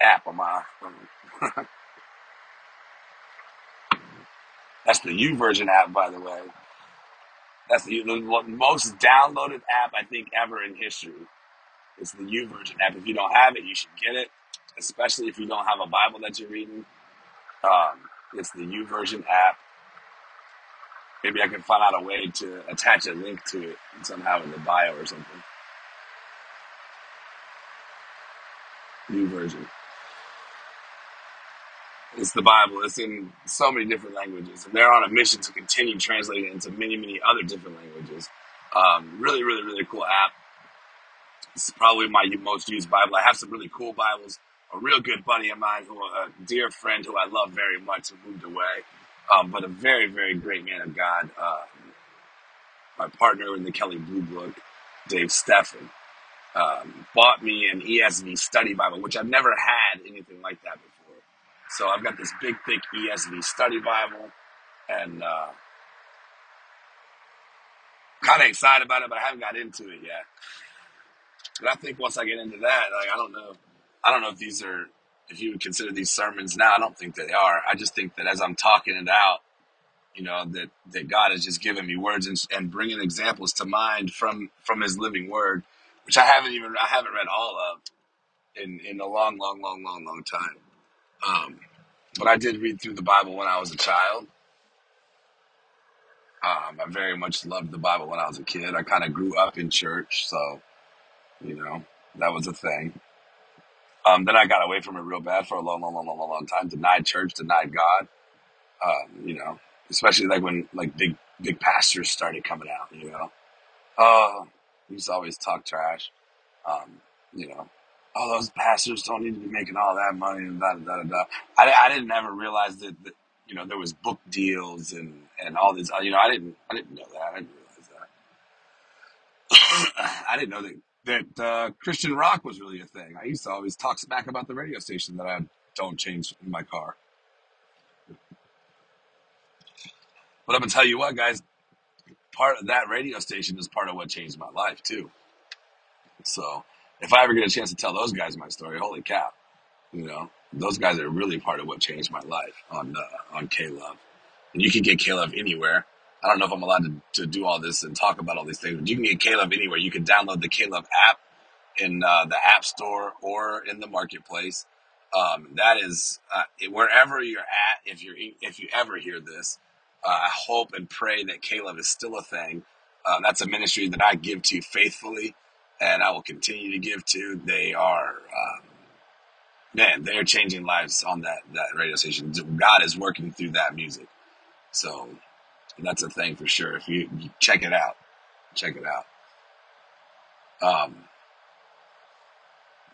app 0.00 0.26
on 0.26 0.36
my 0.36 0.62
phone. 0.80 1.66
that's 4.86 5.00
the 5.00 5.10
YouVersion 5.10 5.68
app, 5.68 5.92
by 5.92 6.10
the 6.10 6.20
way. 6.20 6.40
That's 7.68 7.84
the, 7.84 8.02
the 8.04 8.44
most 8.48 8.98
downloaded 8.98 9.62
app 9.84 9.92
I 9.98 10.04
think 10.04 10.28
ever 10.40 10.62
in 10.62 10.76
history. 10.76 11.12
It's 11.98 12.12
the 12.12 12.24
YouVersion 12.24 12.76
app. 12.80 12.96
If 12.96 13.06
you 13.06 13.14
don't 13.14 13.32
have 13.34 13.56
it, 13.56 13.64
you 13.64 13.74
should 13.74 13.90
get 14.00 14.16
it, 14.16 14.28
especially 14.78 15.28
if 15.28 15.38
you 15.38 15.46
don't 15.46 15.66
have 15.66 15.80
a 15.82 15.86
Bible 15.86 16.20
that 16.22 16.38
you're 16.38 16.50
reading. 16.50 16.84
Um, 17.64 18.00
it's 18.34 18.50
the 18.52 18.62
YouVersion 18.62 19.24
app. 19.28 19.56
Maybe 21.22 21.42
I 21.42 21.48
can 21.48 21.62
find 21.62 21.82
out 21.82 22.00
a 22.00 22.04
way 22.04 22.26
to 22.34 22.62
attach 22.70 23.06
a 23.06 23.12
link 23.12 23.44
to 23.50 23.70
it 23.70 23.76
somehow 24.02 24.42
in 24.42 24.50
the 24.50 24.58
bio 24.58 24.96
or 24.96 25.04
something. 25.04 25.42
YouVersion. 29.10 29.66
It's 32.16 32.32
the 32.32 32.42
Bible. 32.42 32.82
It's 32.84 32.98
in 32.98 33.32
so 33.46 33.70
many 33.70 33.86
different 33.86 34.16
languages, 34.16 34.64
and 34.64 34.74
they're 34.74 34.92
on 34.92 35.04
a 35.04 35.08
mission 35.08 35.40
to 35.42 35.52
continue 35.52 35.98
translating 35.98 36.46
it 36.46 36.52
into 36.52 36.70
many, 36.70 36.96
many 36.96 37.20
other 37.24 37.42
different 37.42 37.76
languages. 37.76 38.28
Um, 38.74 39.18
really, 39.20 39.42
really, 39.44 39.62
really 39.62 39.84
cool 39.84 40.04
app. 40.04 40.32
It's 41.54 41.70
probably 41.70 42.08
my 42.08 42.24
most 42.40 42.68
used 42.68 42.90
Bible. 42.90 43.16
I 43.16 43.22
have 43.22 43.36
some 43.36 43.50
really 43.50 43.70
cool 43.72 43.92
Bibles. 43.92 44.38
A 44.72 44.78
real 44.78 45.00
good 45.00 45.24
buddy 45.24 45.50
of 45.50 45.58
mine, 45.58 45.84
who 45.86 45.96
a 45.98 46.28
dear 46.46 46.70
friend 46.70 47.04
who 47.04 47.16
I 47.16 47.26
love 47.26 47.50
very 47.50 47.80
much, 47.80 48.10
who 48.10 48.30
moved 48.30 48.44
away, 48.44 48.84
um, 49.32 49.50
but 49.50 49.64
a 49.64 49.68
very, 49.68 50.08
very 50.08 50.34
great 50.34 50.64
man 50.64 50.80
of 50.80 50.94
God. 50.94 51.30
Uh, 51.38 51.62
my 52.98 53.08
partner 53.08 53.56
in 53.56 53.64
the 53.64 53.72
Kelley 53.72 53.98
Blue 53.98 54.22
Book, 54.22 54.54
Dave 55.08 55.28
Steffen, 55.28 55.88
um, 56.54 57.06
bought 57.14 57.42
me 57.42 57.68
an 57.70 57.80
ESV 57.80 58.38
study 58.38 58.74
Bible, 58.74 59.00
which 59.00 59.16
I've 59.16 59.28
never 59.28 59.50
had 59.50 60.00
anything 60.06 60.40
like 60.42 60.62
that 60.62 60.74
before. 60.74 61.16
So 61.70 61.88
I've 61.88 62.02
got 62.02 62.16
this 62.16 62.32
big, 62.40 62.56
thick 62.66 62.80
ESV 62.94 63.42
study 63.42 63.80
Bible, 63.80 64.30
and 64.88 65.22
uh, 65.22 65.46
kind 68.22 68.42
of 68.42 68.48
excited 68.48 68.84
about 68.84 69.02
it, 69.02 69.08
but 69.08 69.18
I 69.18 69.22
haven't 69.22 69.40
got 69.40 69.56
into 69.56 69.88
it 69.90 70.00
yet. 70.02 70.26
But 71.60 71.70
I 71.70 71.74
think 71.74 71.98
once 71.98 72.18
I 72.18 72.24
get 72.24 72.38
into 72.38 72.58
that, 72.58 72.84
like 72.92 73.08
I 73.12 73.16
don't 73.16 73.32
know, 73.32 73.52
I 74.04 74.10
don't 74.10 74.22
know 74.22 74.30
if 74.30 74.38
these 74.38 74.62
are, 74.62 74.86
if 75.28 75.40
you 75.40 75.52
would 75.52 75.60
consider 75.60 75.92
these 75.92 76.10
sermons 76.10 76.56
now. 76.56 76.72
I 76.76 76.78
don't 76.78 76.96
think 76.98 77.16
that 77.16 77.28
they 77.28 77.34
are. 77.34 77.62
I 77.68 77.74
just 77.74 77.94
think 77.94 78.16
that 78.16 78.26
as 78.26 78.40
I'm 78.40 78.54
talking 78.54 78.96
it 78.96 79.08
out, 79.08 79.40
you 80.14 80.24
know, 80.24 80.44
that 80.46 80.70
that 80.92 81.08
God 81.08 81.30
has 81.32 81.44
just 81.44 81.62
given 81.62 81.86
me 81.86 81.96
words 81.96 82.26
and, 82.26 82.36
and 82.50 82.70
bringing 82.70 83.00
examples 83.00 83.52
to 83.54 83.64
mind 83.64 84.12
from 84.12 84.50
from 84.64 84.80
His 84.80 84.98
living 84.98 85.30
Word, 85.30 85.62
which 86.04 86.18
I 86.18 86.24
haven't 86.26 86.52
even 86.52 86.74
I 86.82 86.86
haven't 86.86 87.12
read 87.12 87.28
all 87.28 87.56
of 87.58 87.80
in 88.56 88.80
in 88.80 89.00
a 89.00 89.06
long, 89.06 89.38
long, 89.38 89.60
long, 89.62 89.82
long, 89.84 90.04
long 90.04 90.24
time. 90.24 90.56
Um, 91.26 91.60
but 92.18 92.28
I 92.28 92.36
did 92.36 92.58
read 92.60 92.80
through 92.80 92.94
the 92.94 93.02
Bible 93.02 93.36
when 93.36 93.48
I 93.48 93.58
was 93.58 93.72
a 93.72 93.76
child. 93.76 94.26
Um, 96.42 96.80
I 96.80 96.88
very 96.88 97.16
much 97.16 97.44
loved 97.44 97.70
the 97.70 97.78
Bible 97.78 98.08
when 98.08 98.20
I 98.20 98.26
was 98.26 98.38
a 98.38 98.44
kid. 98.44 98.74
I 98.74 98.82
kind 98.82 99.04
of 99.04 99.12
grew 99.12 99.36
up 99.38 99.58
in 99.58 99.70
church, 99.70 100.24
so 100.26 100.60
you 101.44 101.56
know 101.56 101.84
that 102.18 102.32
was 102.32 102.46
a 102.46 102.52
thing. 102.52 102.98
Um, 104.06 104.24
then 104.24 104.36
I 104.36 104.46
got 104.46 104.64
away 104.64 104.80
from 104.80 104.96
it 104.96 105.00
real 105.00 105.20
bad 105.20 105.46
for 105.46 105.56
a 105.56 105.60
long, 105.60 105.80
long, 105.82 105.94
long, 105.94 106.06
long, 106.06 106.18
long, 106.18 106.46
time. 106.46 106.68
Denied 106.68 107.04
church, 107.04 107.34
denied 107.34 107.72
God. 107.74 108.08
Um, 108.84 109.26
you 109.28 109.34
know, 109.34 109.58
especially 109.90 110.26
like 110.26 110.42
when 110.42 110.68
like 110.72 110.96
big 110.96 111.16
big 111.40 111.60
pastors 111.60 112.10
started 112.10 112.44
coming 112.44 112.68
out. 112.68 112.88
You 112.92 113.10
know, 113.10 113.30
oh, 113.98 114.48
he 114.88 114.98
always 115.10 115.36
talk 115.36 115.66
trash. 115.66 116.10
Um, 116.66 117.00
you 117.34 117.48
know, 117.48 117.68
oh, 118.16 118.36
those 118.36 118.50
pastors 118.50 119.02
don't 119.02 119.22
need 119.22 119.34
to 119.34 119.40
be 119.40 119.46
making 119.48 119.76
all 119.76 119.94
that 119.94 120.14
money 120.16 120.44
and 120.44 120.60
da 120.60 120.74
da 120.74 120.78
da 120.78 121.02
da. 121.02 121.02
da. 121.02 121.24
I, 121.58 121.72
I 121.72 121.88
didn't 121.90 122.10
ever 122.10 122.32
realize 122.32 122.76
that, 122.76 123.02
that 123.04 123.12
you 123.46 123.54
know 123.54 123.66
there 123.66 123.78
was 123.78 123.92
book 123.92 124.18
deals 124.30 124.92
and 124.92 125.22
and 125.44 125.56
all 125.56 125.74
this. 125.74 125.90
You 126.02 126.10
know, 126.10 126.18
I 126.18 126.30
didn't 126.30 126.56
I 126.70 126.74
didn't 126.74 126.94
know 126.94 127.06
that. 127.12 127.20
I 127.20 127.34
didn't 127.36 127.50
realize 127.54 128.08
that. 129.98 130.24
I 130.28 130.36
didn't 130.36 130.50
know 130.50 130.62
that 130.62 130.74
that 131.04 131.38
uh, 131.38 131.70
Christian 131.82 132.14
rock 132.14 132.44
was 132.44 132.60
really 132.60 132.80
a 132.80 132.86
thing. 132.86 133.16
I 133.20 133.24
used 133.24 133.44
to 133.44 133.50
always 133.50 133.76
talk 133.76 133.98
smack 133.98 134.26
about 134.26 134.46
the 134.46 134.54
radio 134.54 134.78
station 134.78 135.16
that 135.16 135.26
I 135.26 135.40
don't 135.74 135.98
change 135.98 136.34
in 136.44 136.50
my 136.50 136.62
car. 136.62 136.96
But 140.46 140.56
I'm 140.56 140.60
gonna 140.60 140.70
tell 140.70 140.86
you 140.86 140.98
what, 140.98 141.16
guys. 141.16 141.42
Part 142.32 142.58
of 142.58 142.68
that 142.68 142.88
radio 142.88 143.18
station 143.18 143.58
is 143.58 143.68
part 143.68 143.88
of 143.88 143.96
what 143.96 144.08
changed 144.08 144.38
my 144.38 144.48
life 144.50 144.82
too. 144.82 145.10
So 146.24 146.64
if 147.00 147.12
I 147.12 147.24
ever 147.24 147.34
get 147.34 147.46
a 147.46 147.50
chance 147.50 147.70
to 147.70 147.76
tell 147.76 147.92
those 147.92 148.12
guys 148.12 148.36
my 148.36 148.48
story, 148.48 148.78
holy 148.78 149.02
cow! 149.02 149.30
You 149.92 150.06
know, 150.06 150.30
those 150.52 150.78
guys 150.78 150.98
are 150.98 151.08
really 151.08 151.38
part 151.38 151.60
of 151.60 151.66
what 151.66 151.80
changed 151.80 152.10
my 152.10 152.20
life 152.20 152.62
on 152.70 152.94
uh, 152.96 153.36
on 153.36 153.48
K 153.48 153.68
Love. 153.68 153.96
And 154.52 154.62
you 154.62 154.70
can 154.70 154.82
get 154.82 154.98
K 154.98 155.12
Love 155.12 155.34
anywhere. 155.36 155.86
I 156.22 156.28
don't 156.28 156.38
know 156.38 156.46
if 156.46 156.52
I'm 156.52 156.62
allowed 156.62 156.84
to, 156.84 157.22
to 157.22 157.26
do 157.26 157.46
all 157.46 157.60
this 157.60 157.82
and 157.84 157.96
talk 157.96 158.20
about 158.20 158.38
all 158.38 158.44
these 158.44 158.58
things, 158.60 158.78
but 158.78 158.88
you 158.88 158.96
can 158.96 159.04
get 159.04 159.20
K 159.20 159.36
Love 159.36 159.52
anywhere. 159.52 159.78
You 159.78 159.90
can 159.90 160.04
download 160.04 160.42
the 160.42 160.48
K 160.48 160.66
Love 160.66 160.86
app 161.08 161.18
in 161.78 162.02
uh, 162.04 162.26
the 162.26 162.36
App 162.44 162.64
Store 162.64 163.14
or 163.22 163.64
in 163.66 163.80
the 163.80 163.86
marketplace. 163.86 164.66
Um, 165.18 165.50
that 165.56 165.78
is 165.78 166.20
uh, 166.34 166.44
wherever 166.70 167.22
you're 167.22 167.40
at. 167.40 167.80
If 167.84 168.04
you're 168.04 168.16
if 168.40 168.60
you 168.60 168.68
ever 168.74 168.98
hear 168.98 169.20
this, 169.20 169.58
uh, 170.04 170.10
I 170.10 170.30
hope 170.32 170.70
and 170.74 170.88
pray 170.90 171.24
that 171.24 171.42
K 171.42 171.60
Love 171.62 171.78
is 171.78 171.88
still 171.88 172.16
a 172.18 172.22
thing. 172.22 172.62
Uh, 173.06 173.20
that's 173.22 173.40
a 173.40 173.48
ministry 173.48 173.88
that 173.88 174.04
I 174.04 174.14
give 174.16 174.42
to 174.42 174.62
faithfully, 174.62 175.34
and 175.80 176.02
I 176.02 176.10
will 176.12 176.22
continue 176.22 176.72
to 176.72 176.78
give 176.78 177.04
to. 177.06 177.40
They 177.44 177.74
are. 177.74 178.10
Um, 178.10 178.62
man, 179.74 180.04
they're 180.04 180.24
changing 180.24 180.64
lives 180.64 181.04
on 181.04 181.22
that 181.22 181.40
that 181.54 181.68
radio 181.76 181.96
station. 181.96 182.32
God 182.32 182.84
is 182.84 182.96
working 182.98 183.32
through 183.32 183.52
that 183.52 183.74
music, 183.74 184.08
so 184.72 185.08
that's 185.78 186.02
a 186.02 186.10
thing 186.10 186.36
for 186.36 186.46
sure. 186.46 186.76
If 186.76 186.88
you, 186.88 187.08
you 187.18 187.30
check 187.40 187.62
it 187.62 187.72
out, 187.72 187.96
check 188.54 188.76
it 188.76 188.84
out. 188.86 189.06
Um, 190.62 190.96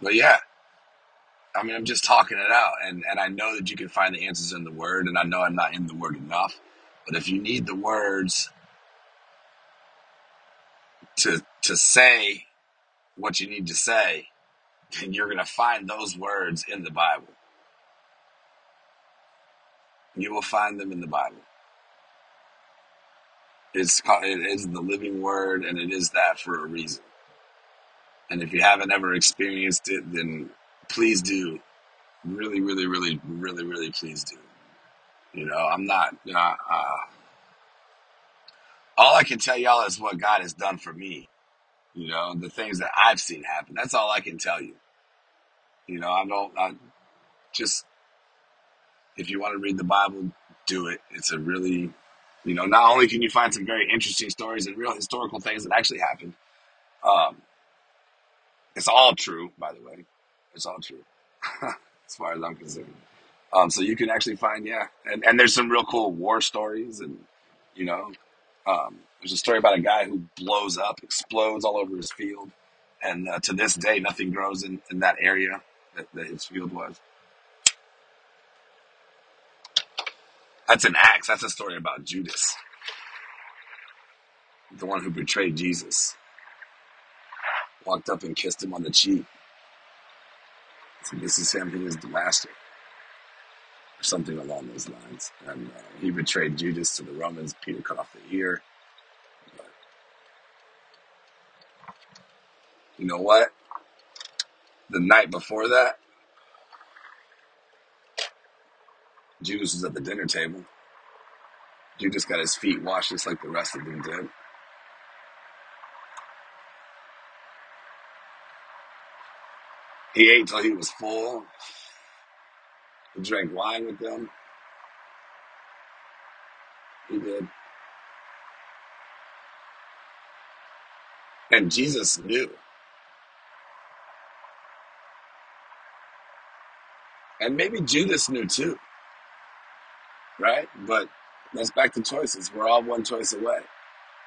but 0.03 0.15
yeah, 0.15 0.39
I 1.55 1.63
mean, 1.63 1.77
I'm 1.77 1.85
just 1.85 2.05
talking 2.05 2.39
it 2.39 2.51
out, 2.53 2.75
and 2.85 3.05
and 3.11 3.21
I 3.21 3.29
know 3.29 3.57
that 3.57 3.71
you 3.71 3.77
can 3.77 3.89
find 3.89 4.15
the 4.15 4.27
answers 4.27 4.53
in 4.53 4.65
the 4.65 4.73
Word, 4.73 5.07
and 5.09 5.19
I 5.19 5.25
know 5.25 5.43
I'm 5.43 5.55
not 5.55 5.75
in 5.75 5.87
the 5.87 5.95
Word 5.95 6.17
enough. 6.17 6.61
But 7.07 7.17
if 7.17 7.29
you 7.29 7.41
need 7.41 7.67
the 7.67 7.75
words 7.75 8.51
to 11.19 11.43
to 11.63 11.77
say 11.77 12.47
what 13.17 13.41
you 13.41 13.49
need 13.49 13.67
to 13.69 13.75
say, 13.75 14.29
then 15.01 15.13
you're 15.13 15.29
to 15.39 15.45
find 15.45 15.89
those 15.89 16.17
words 16.19 16.65
in 16.71 16.85
the 16.85 16.91
Bible. 16.91 17.29
You 20.17 20.35
will 20.35 20.43
find 20.43 20.81
them 20.81 20.93
in 20.93 21.01
the 21.01 21.07
Bible. 21.07 21.43
It's 23.77 24.03
it 24.07 24.41
is 24.47 24.69
the 24.69 24.81
living 24.81 25.21
word, 25.21 25.65
and 25.65 25.79
it 25.79 25.93
is 25.93 26.11
that 26.11 26.39
for 26.41 26.65
a 26.65 26.67
reason. 26.67 27.03
And 28.31 28.43
if 28.43 28.53
you 28.53 28.63
haven't 28.63 28.93
ever 28.93 29.15
experienced 29.15 29.89
it, 29.89 30.11
then 30.13 30.51
please 30.89 31.23
do. 31.23 31.61
Really, 32.25 32.61
really, 32.61 32.87
really, 32.87 33.21
really, 33.25 33.65
really, 33.65 33.91
please 33.93 34.25
do. 34.25 34.37
You 35.33 35.47
know, 35.47 35.59
I'm 35.59 35.85
not. 35.85 36.17
Know, 36.25 36.39
uh, 36.39 36.97
all 38.97 39.15
I 39.15 39.23
can 39.23 39.39
tell 39.39 39.57
y'all 39.57 39.87
is 39.87 40.01
what 40.01 40.19
God 40.19 40.41
has 40.41 40.55
done 40.55 40.79
for 40.79 40.93
me. 40.93 41.29
You 41.95 42.09
know, 42.09 42.35
the 42.35 42.51
things 42.51 42.79
that 42.81 42.91
I've 42.97 43.21
seen 43.21 43.45
happen. 43.45 43.75
That's 43.75 43.95
all 43.95 44.11
I 44.11 44.21
can 44.21 44.39
tell 44.39 44.61
you. 44.61 44.75
You 45.87 46.01
know, 46.01 46.11
I 46.11 46.25
don't. 46.25 46.59
I 46.59 46.75
just 47.53 47.85
if 49.17 49.31
you 49.31 49.41
want 49.41 49.55
to 49.55 49.59
read 49.59 49.79
the 49.79 49.85
Bible, 49.85 50.31
do 50.67 50.89
it. 50.89 51.01
It's 51.11 51.33
a 51.33 51.39
really, 51.39 51.91
you 52.47 52.55
know, 52.55 52.65
not 52.65 52.93
only 52.93 53.09
can 53.09 53.23
you 53.23 53.31
find 53.31 53.53
some 53.53 53.67
very 53.67 53.91
interesting 53.91 54.31
stories 54.31 54.67
and 54.67 54.77
real 54.79 54.95
historical 54.95 55.41
things 55.41 55.65
that 55.65 55.73
actually 55.77 55.99
happened. 55.99 56.35
Um, 57.03 57.37
it's 58.77 58.89
all 58.89 59.15
true, 59.15 59.51
by 59.59 59.73
the 59.73 59.81
way. 59.81 60.05
It's 60.55 60.67
all 60.67 60.79
true, 60.81 61.05
as 61.63 62.17
far 62.17 62.35
as 62.35 62.43
I'm 62.43 62.55
concerned. 62.57 62.95
Um, 63.53 63.71
so 63.71 63.83
you 63.83 63.97
can 63.97 64.11
actually 64.11 64.37
find, 64.37 64.67
yeah, 64.67 64.89
and, 65.05 65.25
and 65.25 65.39
there's 65.39 65.55
some 65.55 65.71
real 65.71 65.85
cool 65.85 66.13
war 66.13 66.41
stories, 66.41 67.01
and 67.01 67.19
you 67.75 67.85
know, 67.85 68.13
um, 68.67 68.97
there's 69.21 69.33
a 69.33 69.37
story 69.37 69.59
about 69.59 69.79
a 69.79 69.81
guy 69.81 70.05
who 70.05 70.23
blows 70.37 70.79
up, 70.79 71.01
explodes 71.03 71.65
all 71.65 71.77
over 71.77 71.97
his 71.97 72.13
field, 72.13 72.51
and 73.03 73.29
uh, 73.29 73.39
to 73.41 73.53
this 73.53 73.75
day, 73.75 73.99
nothing 73.99 74.31
grows 74.31 74.63
in, 74.63 74.81
in 74.91 75.01
that 75.01 75.17
area 75.21 75.63
that, 75.97 76.07
that 76.15 76.27
his 76.27 76.45
field 76.45 76.73
was. 76.73 77.01
That's 80.69 80.85
an 80.85 80.95
Acts. 80.97 81.29
That's 81.29 81.43
a 81.43 81.51
story 81.51 81.77
about 81.77 82.05
Judas, 82.05 82.57
the 84.79 84.87
one 84.87 85.03
who 85.03 85.11
betrayed 85.11 85.57
Jesus, 85.57 86.17
walked 87.87 88.09
up 88.09 88.23
and 88.23 88.37
kissed 88.37 88.63
him 88.63 88.75
on 88.75 88.83
the 88.83 88.91
cheek. 88.91 89.25
So 91.05 91.17
this 91.17 91.39
is 91.39 91.53
him. 91.53 91.71
He 91.71 91.85
is 91.87 91.97
the 91.97 92.09
master, 92.09 92.51
or 92.51 94.03
something 94.03 94.39
along 94.39 94.69
those 94.69 94.89
lines. 94.89 95.33
And 95.47 95.69
uh, 95.69 95.81
he 96.01 96.11
betrayed 96.11 96.59
Judas 96.59 96.97
to 96.97 97.05
the 97.05 97.13
Romans. 97.13 97.55
Peter 97.65 97.83
cut 97.83 97.99
off 97.99 98.15
the 98.15 98.37
ear. 98.37 98.63
But 99.57 99.67
you 102.99 103.07
know 103.07 103.19
what? 103.21 103.53
The 104.91 105.01
night 105.01 105.31
before 105.31 105.69
that, 105.69 105.99
Judas 109.43 109.75
was 109.75 109.85
at 109.85 109.95
the 109.95 110.01
dinner 110.01 110.27
table. 110.27 110.65
Judas 112.01 112.25
got 112.27 112.41
his 112.41 112.57
feet 112.57 112.83
washed 112.83 113.11
just 113.11 113.27
like 113.27 113.43
the 113.43 113.49
rest 113.51 113.77
of 113.77 113.85
them 113.85 114.03
did. 114.03 114.29
He 120.15 120.31
ate 120.31 120.49
till 120.49 120.63
he 120.63 120.73
was 120.73 120.91
full. 120.91 121.45
He 123.17 123.23
drank 123.23 123.55
wine 123.55 123.87
with 123.87 123.99
them. 124.01 124.31
He 127.11 127.19
did. 127.19 127.49
And 131.53 131.71
Jesus 131.71 132.19
knew. 132.19 132.51
And 137.41 137.57
maybe 137.57 137.81
Judas 137.83 138.29
knew 138.31 138.47
too, 138.47 138.79
right? 140.41 140.69
But 140.87 141.09
that's 141.55 141.71
back 141.71 141.95
to 141.95 142.03
choices. 142.03 142.53
We're 142.53 142.69
all 142.69 142.83
one 142.83 143.05
choice 143.05 143.33
away. 143.33 143.61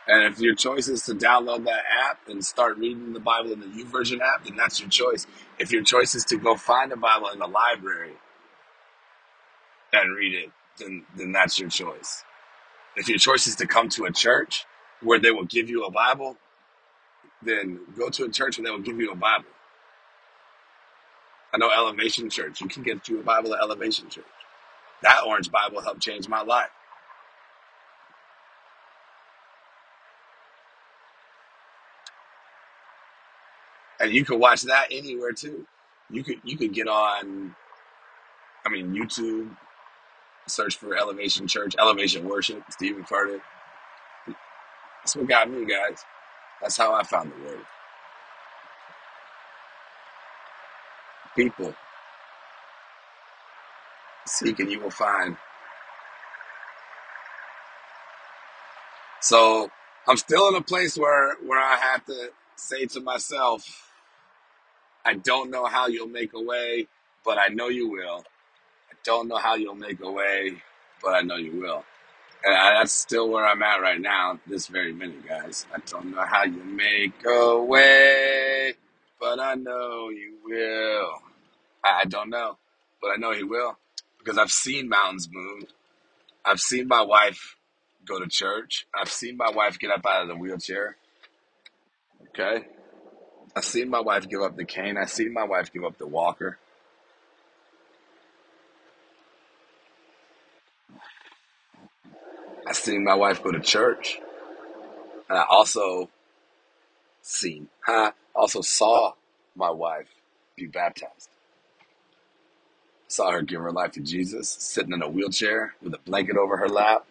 And 0.07 0.23
if 0.23 0.39
your 0.39 0.55
choice 0.55 0.87
is 0.87 1.03
to 1.03 1.13
download 1.13 1.65
that 1.65 1.81
app 2.09 2.27
and 2.27 2.43
start 2.43 2.77
reading 2.77 3.13
the 3.13 3.19
Bible 3.19 3.51
in 3.51 3.59
the 3.59 3.67
YouVersion 3.67 4.21
app, 4.21 4.43
then 4.45 4.55
that's 4.55 4.79
your 4.79 4.89
choice. 4.89 5.27
If 5.59 5.71
your 5.71 5.83
choice 5.83 6.15
is 6.15 6.25
to 6.25 6.37
go 6.37 6.55
find 6.55 6.91
a 6.91 6.97
Bible 6.97 7.29
in 7.29 7.39
the 7.39 7.47
library 7.47 8.13
and 9.93 10.15
read 10.15 10.33
it, 10.33 10.51
then 10.79 11.05
then 11.15 11.31
that's 11.31 11.59
your 11.59 11.69
choice. 11.69 12.23
If 12.95 13.07
your 13.07 13.19
choice 13.19 13.47
is 13.47 13.55
to 13.57 13.67
come 13.67 13.89
to 13.89 14.05
a 14.05 14.11
church 14.11 14.65
where 15.01 15.19
they 15.19 15.31
will 15.31 15.45
give 15.45 15.69
you 15.69 15.85
a 15.85 15.91
Bible, 15.91 16.37
then 17.43 17.79
go 17.97 18.09
to 18.09 18.25
a 18.25 18.29
church 18.29 18.57
where 18.57 18.65
they 18.65 18.71
will 18.71 18.79
give 18.79 18.99
you 18.99 19.11
a 19.11 19.15
Bible. 19.15 19.45
I 21.53 21.57
know 21.57 21.71
Elevation 21.71 22.29
Church. 22.29 22.61
You 22.61 22.67
can 22.67 22.83
get 22.83 23.07
you 23.09 23.19
a 23.19 23.23
Bible 23.23 23.53
at 23.55 23.61
Elevation 23.61 24.09
Church. 24.09 24.25
That 25.03 25.23
orange 25.27 25.51
Bible 25.51 25.81
helped 25.81 26.01
change 26.01 26.27
my 26.27 26.41
life. 26.41 26.69
And 33.99 34.13
you 34.13 34.25
can 34.25 34.39
watch 34.39 34.63
that 34.63 34.87
anywhere 34.91 35.33
too. 35.33 35.65
You 36.11 36.23
could 36.23 36.41
you 36.43 36.57
could 36.57 36.73
get 36.73 36.87
on 36.87 37.55
I 38.65 38.69
mean 38.69 38.93
YouTube, 38.93 39.55
search 40.47 40.77
for 40.77 40.97
Elevation 40.97 41.47
Church, 41.47 41.75
Elevation 41.79 42.27
Worship, 42.27 42.63
Steven 42.71 43.03
Furtick. 43.03 43.41
That's 45.01 45.15
what 45.15 45.27
got 45.27 45.49
me, 45.49 45.65
guys. 45.65 46.03
That's 46.61 46.77
how 46.77 46.93
I 46.93 47.03
found 47.03 47.31
the 47.33 47.45
word. 47.45 47.65
People 51.35 51.75
seek 54.29 54.59
and 54.59 54.71
you 54.71 54.79
will 54.79 54.91
find. 54.91 55.37
So 59.21 59.69
I'm 60.07 60.17
still 60.17 60.47
in 60.49 60.55
a 60.55 60.61
place 60.61 60.97
where 60.97 61.35
where 61.45 61.59
I 61.59 61.75
have 61.75 62.05
to 62.05 62.31
say 62.55 62.85
to 62.87 63.01
myself, 63.01 63.91
I 65.05 65.15
don't 65.15 65.51
know 65.51 65.65
how 65.65 65.87
you'll 65.87 66.07
make 66.07 66.33
a 66.33 66.41
way, 66.41 66.87
but 67.25 67.37
I 67.37 67.47
know 67.47 67.67
you 67.67 67.89
will. 67.89 68.23
I 68.89 68.95
don't 69.03 69.27
know 69.27 69.37
how 69.37 69.55
you'll 69.55 69.75
make 69.75 70.01
a 70.01 70.11
way, 70.11 70.61
but 71.01 71.13
I 71.13 71.21
know 71.21 71.35
you 71.35 71.59
will. 71.59 71.83
And 72.43 72.55
I, 72.55 72.79
that's 72.79 72.93
still 72.93 73.29
where 73.29 73.45
I'm 73.45 73.61
at 73.61 73.81
right 73.81 73.99
now, 73.99 74.39
this 74.47 74.67
very 74.67 74.93
minute, 74.93 75.27
guys. 75.27 75.65
I 75.73 75.79
don't 75.85 76.11
know 76.15 76.21
how 76.21 76.43
you 76.45 76.63
make 76.63 77.13
a 77.25 77.61
way, 77.61 78.73
but 79.19 79.39
I 79.39 79.55
know 79.55 80.09
you 80.09 80.37
will. 80.45 81.21
I, 81.83 82.01
I 82.01 82.05
don't 82.05 82.29
know, 82.29 82.57
but 83.01 83.09
I 83.09 83.17
know 83.17 83.33
he 83.33 83.43
will 83.43 83.77
because 84.19 84.37
I've 84.37 84.51
seen 84.51 84.89
mountains 84.89 85.27
move. 85.31 85.63
I've 86.45 86.59
seen 86.59 86.87
my 86.87 87.01
wife 87.01 87.55
go 88.05 88.19
to 88.19 88.27
church. 88.27 88.85
I've 88.93 89.11
seen 89.11 89.37
my 89.37 89.49
wife 89.49 89.79
get 89.79 89.91
up 89.91 90.05
out 90.05 90.23
of 90.23 90.27
the 90.27 90.35
wheelchair. 90.35 90.97
Okay. 92.29 92.65
I've 93.55 93.65
seen 93.65 93.89
my 93.89 93.99
wife 93.99 94.29
give 94.29 94.41
up 94.41 94.55
the 94.55 94.65
cane. 94.65 94.97
I've 94.97 95.09
seen 95.09 95.33
my 95.33 95.43
wife 95.43 95.73
give 95.73 95.83
up 95.83 95.97
the 95.97 96.07
walker. 96.07 96.57
I've 102.67 102.75
seen 102.75 103.03
my 103.03 103.15
wife 103.15 103.41
go 103.41 103.51
to 103.51 103.59
church. 103.59 104.19
And 105.27 105.37
I 105.37 105.45
also 105.49 106.09
seen, 107.21 107.69
huh? 107.85 108.11
Also 108.35 108.61
saw 108.61 109.13
my 109.55 109.71
wife 109.71 110.07
be 110.55 110.67
baptized. 110.67 111.29
Saw 113.09 113.31
her 113.31 113.43
give 113.43 113.61
her 113.61 113.73
life 113.73 113.93
to 113.93 114.01
Jesus, 114.01 114.49
sitting 114.49 114.93
in 114.93 115.03
a 115.03 115.09
wheelchair 115.09 115.75
with 115.83 115.95
a 115.95 115.99
blanket 115.99 116.37
over 116.37 116.57
her 116.57 116.69
lap, 116.69 117.07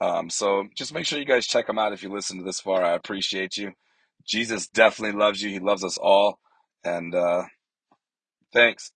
Um, 0.00 0.30
so 0.30 0.64
just 0.76 0.94
make 0.94 1.06
sure 1.06 1.18
you 1.18 1.26
guys 1.26 1.46
check 1.46 1.66
them 1.68 1.78
out 1.78 1.94
if 1.94 2.02
you 2.02 2.12
listen 2.12 2.38
to 2.38 2.44
this 2.44 2.60
far. 2.60 2.84
I 2.84 2.94
appreciate 2.94 3.56
you. 3.56 3.72
Jesus 4.26 4.68
definitely 4.68 5.18
loves 5.18 5.42
you. 5.42 5.50
He 5.50 5.60
loves 5.60 5.84
us 5.84 5.98
all. 5.98 6.40
And 6.86 7.14
uh, 7.14 7.44
Thanks. 8.52 8.92